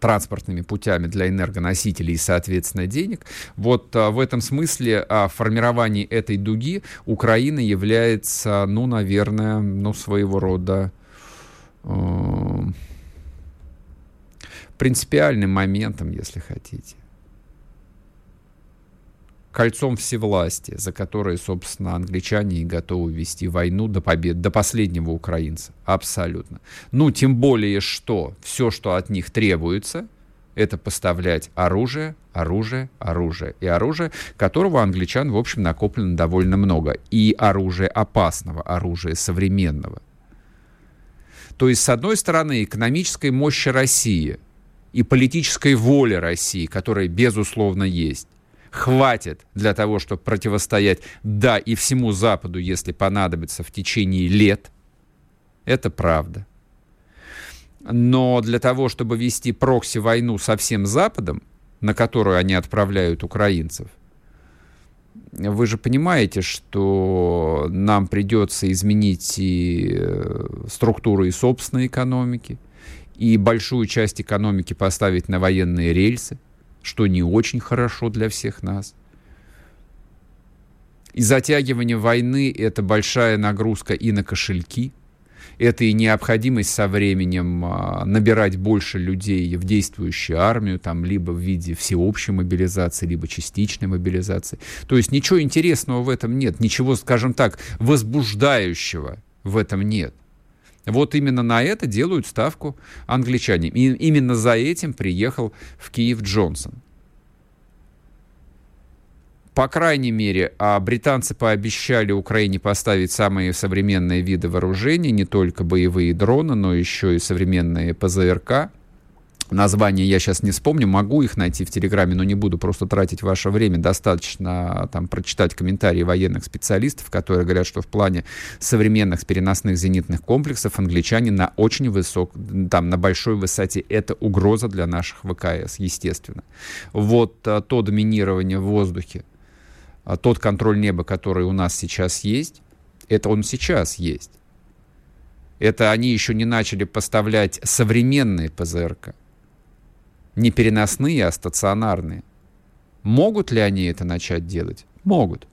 транспортными 0.00 0.60
путями 0.60 1.06
для 1.06 1.28
энергоносителей 1.28 2.14
и, 2.14 2.18
соответственно, 2.18 2.86
денег. 2.86 3.24
Вот 3.56 3.94
а, 3.96 4.10
в 4.10 4.18
этом 4.18 4.40
смысле 4.40 5.04
а, 5.08 5.28
формирование 5.28 6.04
этой 6.04 6.36
дуги 6.36 6.82
Украина 7.06 7.60
является, 7.60 8.64
ну, 8.66 8.86
наверное, 8.86 9.60
ну, 9.60 9.94
своего 9.94 10.38
рода 10.38 10.92
принципиальным 14.78 15.50
моментом, 15.50 16.12
если 16.12 16.38
хотите 16.38 16.94
кольцом 19.52 19.96
всевластия, 19.96 20.78
за 20.78 20.92
которое, 20.92 21.36
собственно, 21.36 21.94
англичане 21.94 22.62
и 22.62 22.64
готовы 22.64 23.12
вести 23.12 23.46
войну 23.46 23.86
до 23.86 24.00
побед, 24.00 24.40
до 24.40 24.50
последнего 24.50 25.10
украинца. 25.10 25.72
Абсолютно. 25.84 26.60
Ну, 26.90 27.10
тем 27.10 27.36
более, 27.36 27.80
что 27.80 28.34
все, 28.40 28.70
что 28.70 28.94
от 28.94 29.10
них 29.10 29.30
требуется, 29.30 30.08
это 30.54 30.76
поставлять 30.78 31.50
оружие, 31.54 32.16
оружие, 32.32 32.90
оружие. 32.98 33.54
И 33.60 33.66
оружие, 33.66 34.10
которого 34.36 34.82
англичан, 34.82 35.30
в 35.30 35.36
общем, 35.36 35.62
накоплено 35.62 36.16
довольно 36.16 36.56
много. 36.56 36.98
И 37.10 37.34
оружие 37.38 37.88
опасного, 37.88 38.62
оружие 38.62 39.14
современного. 39.14 40.02
То 41.56 41.68
есть, 41.68 41.82
с 41.82 41.88
одной 41.88 42.16
стороны, 42.16 42.64
экономической 42.64 43.30
мощи 43.30 43.68
России 43.68 44.38
и 44.92 45.02
политической 45.02 45.74
воли 45.74 46.14
России, 46.14 46.66
которая, 46.66 47.08
безусловно, 47.08 47.84
есть, 47.84 48.28
хватит 48.72 49.46
для 49.54 49.74
того, 49.74 49.98
чтобы 49.98 50.22
противостоять, 50.22 51.00
да, 51.22 51.58
и 51.58 51.74
всему 51.74 52.12
Западу, 52.12 52.58
если 52.58 52.92
понадобится, 52.92 53.62
в 53.62 53.70
течение 53.70 54.26
лет. 54.26 54.72
Это 55.64 55.90
правда. 55.90 56.46
Но 57.80 58.40
для 58.40 58.58
того, 58.58 58.88
чтобы 58.88 59.16
вести 59.16 59.52
прокси-войну 59.52 60.38
со 60.38 60.56
всем 60.56 60.86
Западом, 60.86 61.42
на 61.80 61.94
которую 61.94 62.38
они 62.38 62.54
отправляют 62.54 63.22
украинцев, 63.22 63.88
вы 65.32 65.66
же 65.66 65.76
понимаете, 65.76 66.40
что 66.40 67.66
нам 67.70 68.06
придется 68.06 68.70
изменить 68.70 69.38
и 69.38 69.96
э, 69.98 70.46
структуру 70.70 71.24
и 71.24 71.30
собственной 71.30 71.86
экономики, 71.86 72.58
и 73.16 73.36
большую 73.36 73.86
часть 73.86 74.20
экономики 74.20 74.72
поставить 74.72 75.28
на 75.28 75.38
военные 75.38 75.92
рельсы, 75.92 76.38
что 76.82 77.06
не 77.06 77.22
очень 77.22 77.60
хорошо 77.60 78.08
для 78.08 78.28
всех 78.28 78.62
нас. 78.62 78.94
И 81.14 81.22
затягивание 81.22 81.96
войны– 81.96 82.54
это 82.58 82.82
большая 82.82 83.36
нагрузка 83.36 83.94
и 83.94 84.12
на 84.12 84.24
кошельки– 84.24 84.92
это 85.58 85.84
и 85.84 85.92
необходимость 85.92 86.70
со 86.70 86.88
временем 86.88 87.64
а, 87.64 88.04
набирать 88.04 88.56
больше 88.56 88.98
людей 88.98 89.54
в 89.56 89.64
действующую 89.64 90.40
армию, 90.40 90.78
там, 90.78 91.04
либо 91.04 91.30
в 91.30 91.38
виде 91.38 91.74
всеобщей 91.74 92.32
мобилизации, 92.32 93.06
либо 93.06 93.28
частичной 93.28 93.88
мобилизации. 93.88 94.58
То 94.86 94.96
есть 94.96 95.12
ничего 95.12 95.40
интересного 95.40 96.02
в 96.02 96.08
этом 96.08 96.38
нет, 96.38 96.60
ничего, 96.60 96.96
скажем 96.96 97.34
так, 97.34 97.58
возбуждающего 97.78 99.18
в 99.44 99.56
этом 99.56 99.82
нет. 99.82 100.14
Вот 100.86 101.14
именно 101.14 101.42
на 101.42 101.62
это 101.62 101.86
делают 101.86 102.26
ставку 102.26 102.76
англичане. 103.06 103.68
И 103.68 103.92
именно 103.92 104.34
за 104.34 104.54
этим 104.54 104.92
приехал 104.92 105.52
в 105.78 105.90
Киев 105.90 106.22
Джонсон. 106.22 106.74
По 109.54 109.68
крайней 109.68 110.12
мере, 110.12 110.54
а 110.58 110.80
британцы 110.80 111.34
пообещали 111.34 112.10
Украине 112.10 112.58
поставить 112.58 113.12
самые 113.12 113.52
современные 113.52 114.22
виды 114.22 114.48
вооружений, 114.48 115.10
не 115.10 115.26
только 115.26 115.62
боевые 115.62 116.14
дроны, 116.14 116.54
но 116.54 116.74
еще 116.74 117.16
и 117.16 117.18
современные 117.18 117.92
ПЗРК. 117.92 118.70
Названия 119.52 120.04
я 120.04 120.18
сейчас 120.18 120.42
не 120.42 120.50
вспомню, 120.50 120.86
могу 120.86 121.22
их 121.22 121.36
найти 121.36 121.64
в 121.64 121.70
Телеграме, 121.70 122.14
но 122.14 122.24
не 122.24 122.34
буду 122.34 122.58
просто 122.58 122.86
тратить 122.86 123.22
ваше 123.22 123.50
время. 123.50 123.78
Достаточно 123.78 124.88
там 124.92 125.08
прочитать 125.08 125.54
комментарии 125.54 126.02
военных 126.02 126.44
специалистов, 126.44 127.10
которые 127.10 127.44
говорят, 127.44 127.66
что 127.66 127.82
в 127.82 127.86
плане 127.86 128.24
современных 128.58 129.24
переносных 129.26 129.76
зенитных 129.76 130.22
комплексов 130.22 130.78
англичане 130.78 131.30
на 131.30 131.52
очень 131.56 131.90
высок, 131.90 132.32
там 132.70 132.88
на 132.88 132.96
большой 132.96 133.34
высоте. 133.34 133.80
Это 133.80 134.14
угроза 134.14 134.68
для 134.68 134.86
наших 134.86 135.18
ВКС, 135.18 135.78
естественно. 135.78 136.42
Вот 136.92 137.36
а, 137.46 137.60
то 137.60 137.82
доминирование 137.82 138.58
в 138.58 138.64
воздухе, 138.64 139.24
а 140.04 140.16
тот 140.16 140.38
контроль 140.38 140.80
неба, 140.80 141.04
который 141.04 141.44
у 141.44 141.52
нас 141.52 141.74
сейчас 141.74 142.24
есть, 142.24 142.62
это 143.08 143.28
он 143.28 143.42
сейчас 143.42 143.96
есть. 143.96 144.32
Это 145.58 145.92
они 145.92 146.10
еще 146.10 146.34
не 146.34 146.44
начали 146.44 146.84
поставлять 146.84 147.60
современные 147.62 148.50
ПЗРК. 148.50 149.14
Не 150.36 150.50
переносные, 150.50 151.26
а 151.26 151.32
стационарные. 151.32 152.22
Могут 153.02 153.50
ли 153.50 153.60
они 153.60 153.84
это 153.84 154.04
начать 154.04 154.46
делать? 154.46 154.86
Могут. 155.04 155.46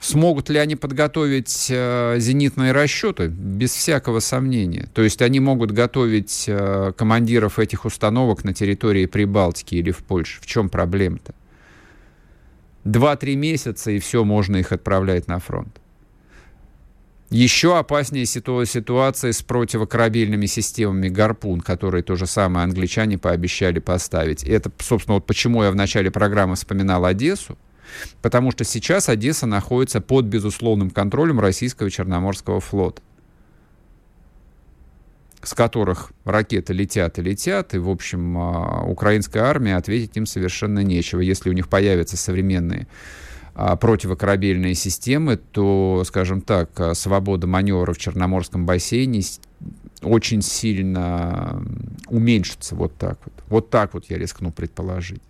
Смогут 0.00 0.48
ли 0.48 0.58
они 0.58 0.76
подготовить 0.76 1.66
э, 1.70 2.16
зенитные 2.18 2.70
расчеты? 2.70 3.26
Без 3.26 3.72
всякого 3.72 4.20
сомнения. 4.20 4.88
То 4.94 5.02
есть 5.02 5.22
они 5.22 5.40
могут 5.40 5.72
готовить 5.72 6.44
э, 6.46 6.92
командиров 6.96 7.58
этих 7.58 7.84
установок 7.84 8.44
на 8.44 8.54
территории 8.54 9.06
Прибалтики 9.06 9.74
или 9.74 9.90
в 9.90 9.98
Польше. 9.98 10.40
В 10.40 10.46
чем 10.46 10.68
проблема-то? 10.68 11.34
2-3 12.84 13.34
месяца, 13.34 13.90
и 13.90 13.98
все, 13.98 14.22
можно 14.24 14.56
их 14.56 14.70
отправлять 14.70 15.26
на 15.26 15.40
фронт. 15.40 15.80
Еще 17.30 17.76
опаснее 17.76 18.24
ситуация 18.24 19.32
с 19.32 19.42
противокорабельными 19.42 20.46
системами 20.46 21.08
«Гарпун», 21.08 21.60
которые 21.60 22.02
то 22.02 22.16
же 22.16 22.26
самое 22.26 22.64
англичане 22.64 23.18
пообещали 23.18 23.80
поставить. 23.80 24.44
И 24.44 24.50
это, 24.50 24.72
собственно, 24.78 25.16
вот 25.16 25.26
почему 25.26 25.62
я 25.62 25.70
в 25.70 25.76
начале 25.76 26.10
программы 26.10 26.54
вспоминал 26.54 27.04
Одессу, 27.04 27.58
потому 28.22 28.50
что 28.50 28.64
сейчас 28.64 29.10
Одесса 29.10 29.46
находится 29.46 30.00
под 30.00 30.24
безусловным 30.24 30.88
контролем 30.88 31.38
российского 31.38 31.90
Черноморского 31.90 32.60
флота 32.60 33.02
с 35.42 35.54
которых 35.54 36.12
ракеты 36.24 36.72
летят 36.72 37.18
и 37.18 37.22
летят, 37.22 37.72
и, 37.74 37.78
в 37.78 37.88
общем, 37.88 38.36
а, 38.36 38.82
украинская 38.84 39.44
армия 39.44 39.76
ответить 39.76 40.16
им 40.16 40.26
совершенно 40.26 40.80
нечего. 40.80 41.20
Если 41.20 41.48
у 41.48 41.52
них 41.52 41.68
появятся 41.68 42.16
современные 42.16 42.86
противокорабельные 43.76 44.74
системы, 44.74 45.36
то, 45.36 46.02
скажем 46.06 46.40
так, 46.40 46.78
а, 46.78 46.94
свобода 46.94 47.46
маневра 47.46 47.92
в 47.92 47.98
Черноморском 47.98 48.66
бассейне 48.66 49.22
очень 50.02 50.42
сильно 50.42 51.60
уменьшится 52.06 52.76
вот 52.76 52.94
так 52.96 53.18
вот. 53.24 53.34
Вот 53.48 53.70
так 53.70 53.94
вот 53.94 54.04
я 54.10 54.18
рискну 54.18 54.52
предположить. 54.52 55.22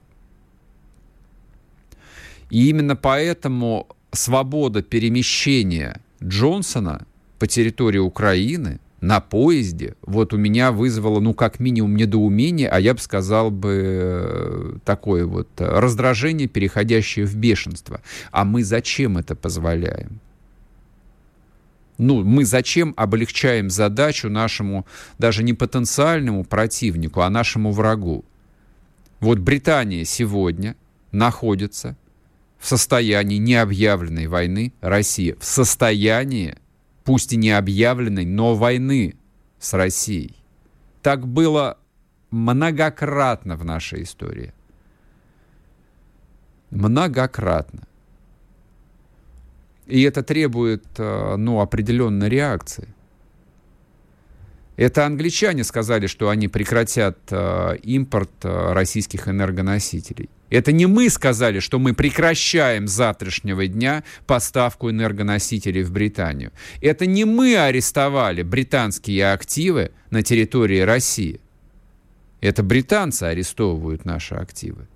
И 2.51 2.69
именно 2.69 2.97
поэтому 2.97 3.89
свобода 4.13 4.83
перемещения 4.83 6.01
Джонсона 6.23 7.07
по 7.39 7.47
территории 7.47 7.99
Украины– 7.99 8.79
на 9.01 9.21
поезде, 9.21 9.95
вот 10.03 10.33
у 10.33 10.37
меня 10.37 10.73
вызвало, 10.73 11.21
ну, 11.21 11.33
как 11.33 11.61
минимум, 11.61 11.97
недоумение, 11.97 12.69
а 12.69 12.81
я 12.81 12.95
бы 12.95 13.01
сказал 13.01 13.51
бы 13.51 13.81
э, 13.85 14.73
такое 14.85 15.25
вот 15.25 15.49
раздражение, 15.57 16.49
переходящее 16.49 17.27
в 17.27 17.37
бешенство. 17.37 18.01
А 18.33 18.45
мы 18.45 18.65
зачем 18.65 19.17
это 19.17 19.37
позволяем? 19.37 20.21
Ну, 21.97 22.25
мы 22.25 22.45
зачем 22.45 22.95
облегчаем 22.97 23.71
задачу 23.71 24.29
нашему 24.29 24.87
даже 25.19 25.43
не 25.43 25.53
потенциальному 25.53 26.45
противнику, 26.45 27.21
а 27.21 27.31
нашему 27.31 27.73
врагу? 27.73 28.25
Вот 29.21 29.39
Британия 29.39 30.05
сегодня 30.05 30.77
находится 31.11 31.97
в 32.59 32.67
состоянии 32.67 33.39
необъявленной 33.39 34.27
войны, 34.27 34.73
Россия 34.81 35.37
в 35.39 35.45
состоянии 35.45 36.57
пусть 37.09 37.33
и 37.33 37.39
не 37.39 37.53
объявленной, 37.53 38.27
но 38.27 38.55
войны 38.55 39.15
с 39.59 39.73
Россией. 39.73 40.37
Так 41.01 41.27
было 41.27 41.79
многократно 42.31 43.57
в 43.57 43.65
нашей 43.65 44.03
истории. 44.03 44.53
Многократно. 46.71 47.89
И 49.87 50.03
это 50.03 50.23
требует 50.23 50.85
э, 50.99 51.37
ну, 51.39 51.61
определенной 51.61 52.29
реакции. 52.29 52.95
Это 54.77 55.07
англичане 55.07 55.65
сказали, 55.65 56.09
что 56.09 56.29
они 56.29 56.47
прекратят 56.49 57.17
э, 57.31 57.77
импорт 57.85 58.45
э, 58.45 58.73
российских 58.75 59.29
энергоносителей. 59.29 60.29
Это 60.51 60.73
не 60.73 60.87
мы 60.87 61.11
сказали, 61.11 61.61
что 61.61 61.79
мы 61.79 61.95
прекращаем 61.95 62.89
с 62.89 62.93
завтрашнего 62.93 63.67
дня 63.67 64.03
поставку 64.27 64.91
энергоносителей 64.91 65.83
в 65.83 65.93
Британию. 65.93 66.53
Это 66.81 67.07
не 67.07 67.25
мы 67.25 67.57
арестовали 67.57 68.43
британские 68.43 69.33
активы 69.33 69.93
на 70.11 70.23
территории 70.23 70.81
России. 70.81 71.41
Это 72.41 72.63
британцы 72.63 73.25
арестовывают 73.25 74.05
наши 74.05 74.35
активы. 74.35 74.87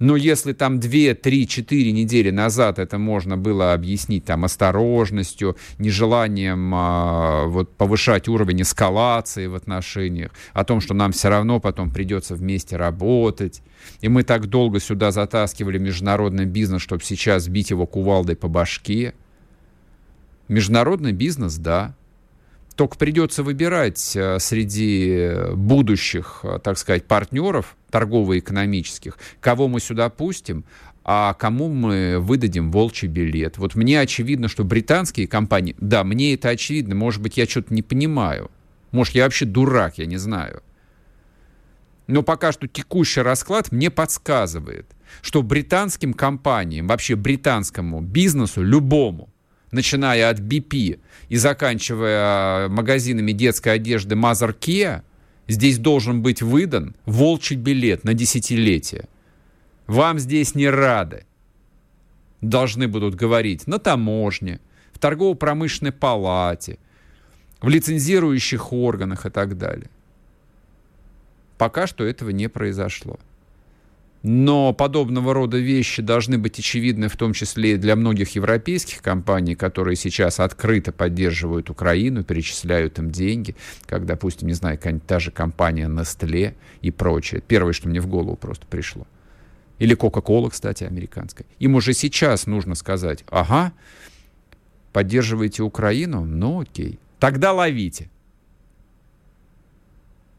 Но 0.00 0.16
если 0.16 0.52
там 0.52 0.80
2, 0.80 1.14
3, 1.14 1.46
4 1.46 1.92
недели 1.92 2.30
назад 2.30 2.80
это 2.80 2.98
можно 2.98 3.36
было 3.36 3.72
объяснить 3.72 4.24
там 4.24 4.44
осторожностью, 4.44 5.56
нежеланием 5.78 6.72
а, 6.74 7.46
вот, 7.46 7.76
повышать 7.76 8.26
уровень 8.28 8.62
эскалации 8.62 9.46
в 9.46 9.54
отношениях, 9.54 10.32
о 10.52 10.64
том, 10.64 10.80
что 10.80 10.94
нам 10.94 11.12
все 11.12 11.28
равно 11.28 11.60
потом 11.60 11.92
придется 11.92 12.34
вместе 12.34 12.76
работать, 12.76 13.62
и 14.00 14.08
мы 14.08 14.24
так 14.24 14.46
долго 14.48 14.80
сюда 14.80 15.12
затаскивали 15.12 15.78
международный 15.78 16.46
бизнес, 16.46 16.82
чтобы 16.82 17.04
сейчас 17.04 17.46
бить 17.46 17.70
его 17.70 17.86
кувалдой 17.86 18.34
по 18.34 18.48
башке. 18.48 19.14
Международный 20.48 21.12
бизнес, 21.12 21.56
да, 21.56 21.94
только 22.76 22.96
придется 22.96 23.42
выбирать 23.42 24.16
э, 24.16 24.38
среди 24.38 25.52
будущих, 25.54 26.40
э, 26.42 26.58
так 26.62 26.78
сказать, 26.78 27.04
партнеров 27.04 27.76
торгово-экономических, 27.90 29.18
кого 29.40 29.68
мы 29.68 29.80
сюда 29.80 30.08
пустим, 30.08 30.64
а 31.04 31.34
кому 31.34 31.68
мы 31.68 32.18
выдадим 32.18 32.72
волчий 32.72 33.08
билет. 33.08 33.58
Вот 33.58 33.74
мне 33.74 34.00
очевидно, 34.00 34.48
что 34.48 34.64
британские 34.64 35.28
компании, 35.28 35.76
да, 35.78 36.02
мне 36.02 36.34
это 36.34 36.48
очевидно, 36.48 36.94
может 36.94 37.22
быть, 37.22 37.36
я 37.36 37.46
что-то 37.46 37.72
не 37.74 37.82
понимаю, 37.82 38.50
может, 38.90 39.14
я 39.14 39.24
вообще 39.24 39.44
дурак, 39.44 39.98
я 39.98 40.06
не 40.06 40.16
знаю. 40.16 40.62
Но 42.06 42.22
пока 42.22 42.52
что 42.52 42.68
текущий 42.68 43.22
расклад 43.22 43.72
мне 43.72 43.90
подсказывает, 43.90 44.86
что 45.20 45.42
британским 45.42 46.12
компаниям, 46.12 46.86
вообще 46.86 47.16
британскому 47.16 48.00
бизнесу, 48.00 48.62
любому, 48.62 49.33
начиная 49.74 50.30
от 50.30 50.40
BP 50.40 51.00
и 51.28 51.36
заканчивая 51.36 52.68
магазинами 52.68 53.32
детской 53.32 53.74
одежды 53.74 54.14
Care, 54.14 55.02
здесь 55.48 55.78
должен 55.78 56.22
быть 56.22 56.42
выдан 56.42 56.94
волчий 57.04 57.56
билет 57.56 58.04
на 58.04 58.14
десятилетие. 58.14 59.08
Вам 59.86 60.18
здесь 60.18 60.54
не 60.54 60.68
рады. 60.68 61.24
Должны 62.40 62.88
будут 62.88 63.14
говорить 63.14 63.66
на 63.66 63.78
таможне, 63.78 64.60
в 64.92 64.98
торгово-промышленной 64.98 65.92
палате, 65.92 66.78
в 67.60 67.68
лицензирующих 67.68 68.72
органах 68.72 69.26
и 69.26 69.30
так 69.30 69.58
далее. 69.58 69.90
Пока 71.58 71.86
что 71.86 72.04
этого 72.04 72.30
не 72.30 72.48
произошло. 72.48 73.18
Но 74.26 74.72
подобного 74.72 75.34
рода 75.34 75.58
вещи 75.58 76.00
должны 76.00 76.38
быть 76.38 76.58
очевидны 76.58 77.08
в 77.08 77.16
том 77.16 77.34
числе 77.34 77.74
и 77.74 77.76
для 77.76 77.94
многих 77.94 78.34
европейских 78.34 79.02
компаний, 79.02 79.54
которые 79.54 79.96
сейчас 79.96 80.40
открыто 80.40 80.92
поддерживают 80.92 81.68
Украину, 81.68 82.24
перечисляют 82.24 82.98
им 82.98 83.10
деньги, 83.10 83.54
как, 83.84 84.06
допустим, 84.06 84.48
не 84.48 84.54
знаю, 84.54 84.80
та 85.06 85.20
же 85.20 85.30
компания 85.30 85.88
Nestle 85.88 86.54
и 86.80 86.90
прочее. 86.90 87.42
Первое, 87.46 87.74
что 87.74 87.90
мне 87.90 88.00
в 88.00 88.06
голову 88.06 88.34
просто 88.34 88.66
пришло. 88.66 89.06
Или 89.78 89.94
Coca-Cola, 89.94 90.48
кстати, 90.50 90.84
американская. 90.84 91.46
Им 91.58 91.74
уже 91.74 91.92
сейчас 91.92 92.46
нужно 92.46 92.76
сказать, 92.76 93.24
ага, 93.28 93.74
поддерживаете 94.94 95.62
Украину? 95.62 96.24
Ну 96.24 96.62
окей. 96.62 96.98
Тогда 97.18 97.52
ловите. 97.52 98.08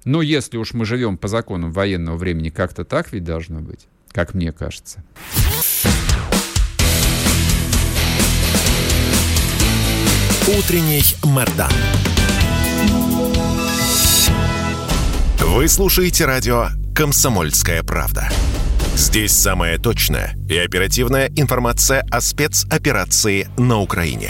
Но 0.06 0.22
если 0.22 0.58
уж 0.58 0.74
мы 0.74 0.86
живем 0.86 1.18
по 1.18 1.28
законам 1.28 1.72
военного 1.72 2.16
времени, 2.16 2.49
как-то 2.49 2.86
так 2.86 3.12
ведь 3.12 3.24
должно 3.24 3.60
быть, 3.60 3.88
как 4.12 4.36
мне 4.36 4.51
кажется. 4.51 5.03
Утренний 10.47 11.03
Мордан. 11.24 11.72
Вы 15.39 15.68
слушаете 15.68 16.26
радио 16.26 16.68
«Комсомольская 16.93 17.82
правда». 17.82 18.30
Здесь 18.95 19.32
самая 19.32 19.80
точная 19.80 20.38
и 20.47 20.56
оперативная 20.56 21.30
информация 21.36 22.06
о 22.12 22.22
спецоперации 22.22 23.49
на 23.58 23.82
Украине. 23.82 24.30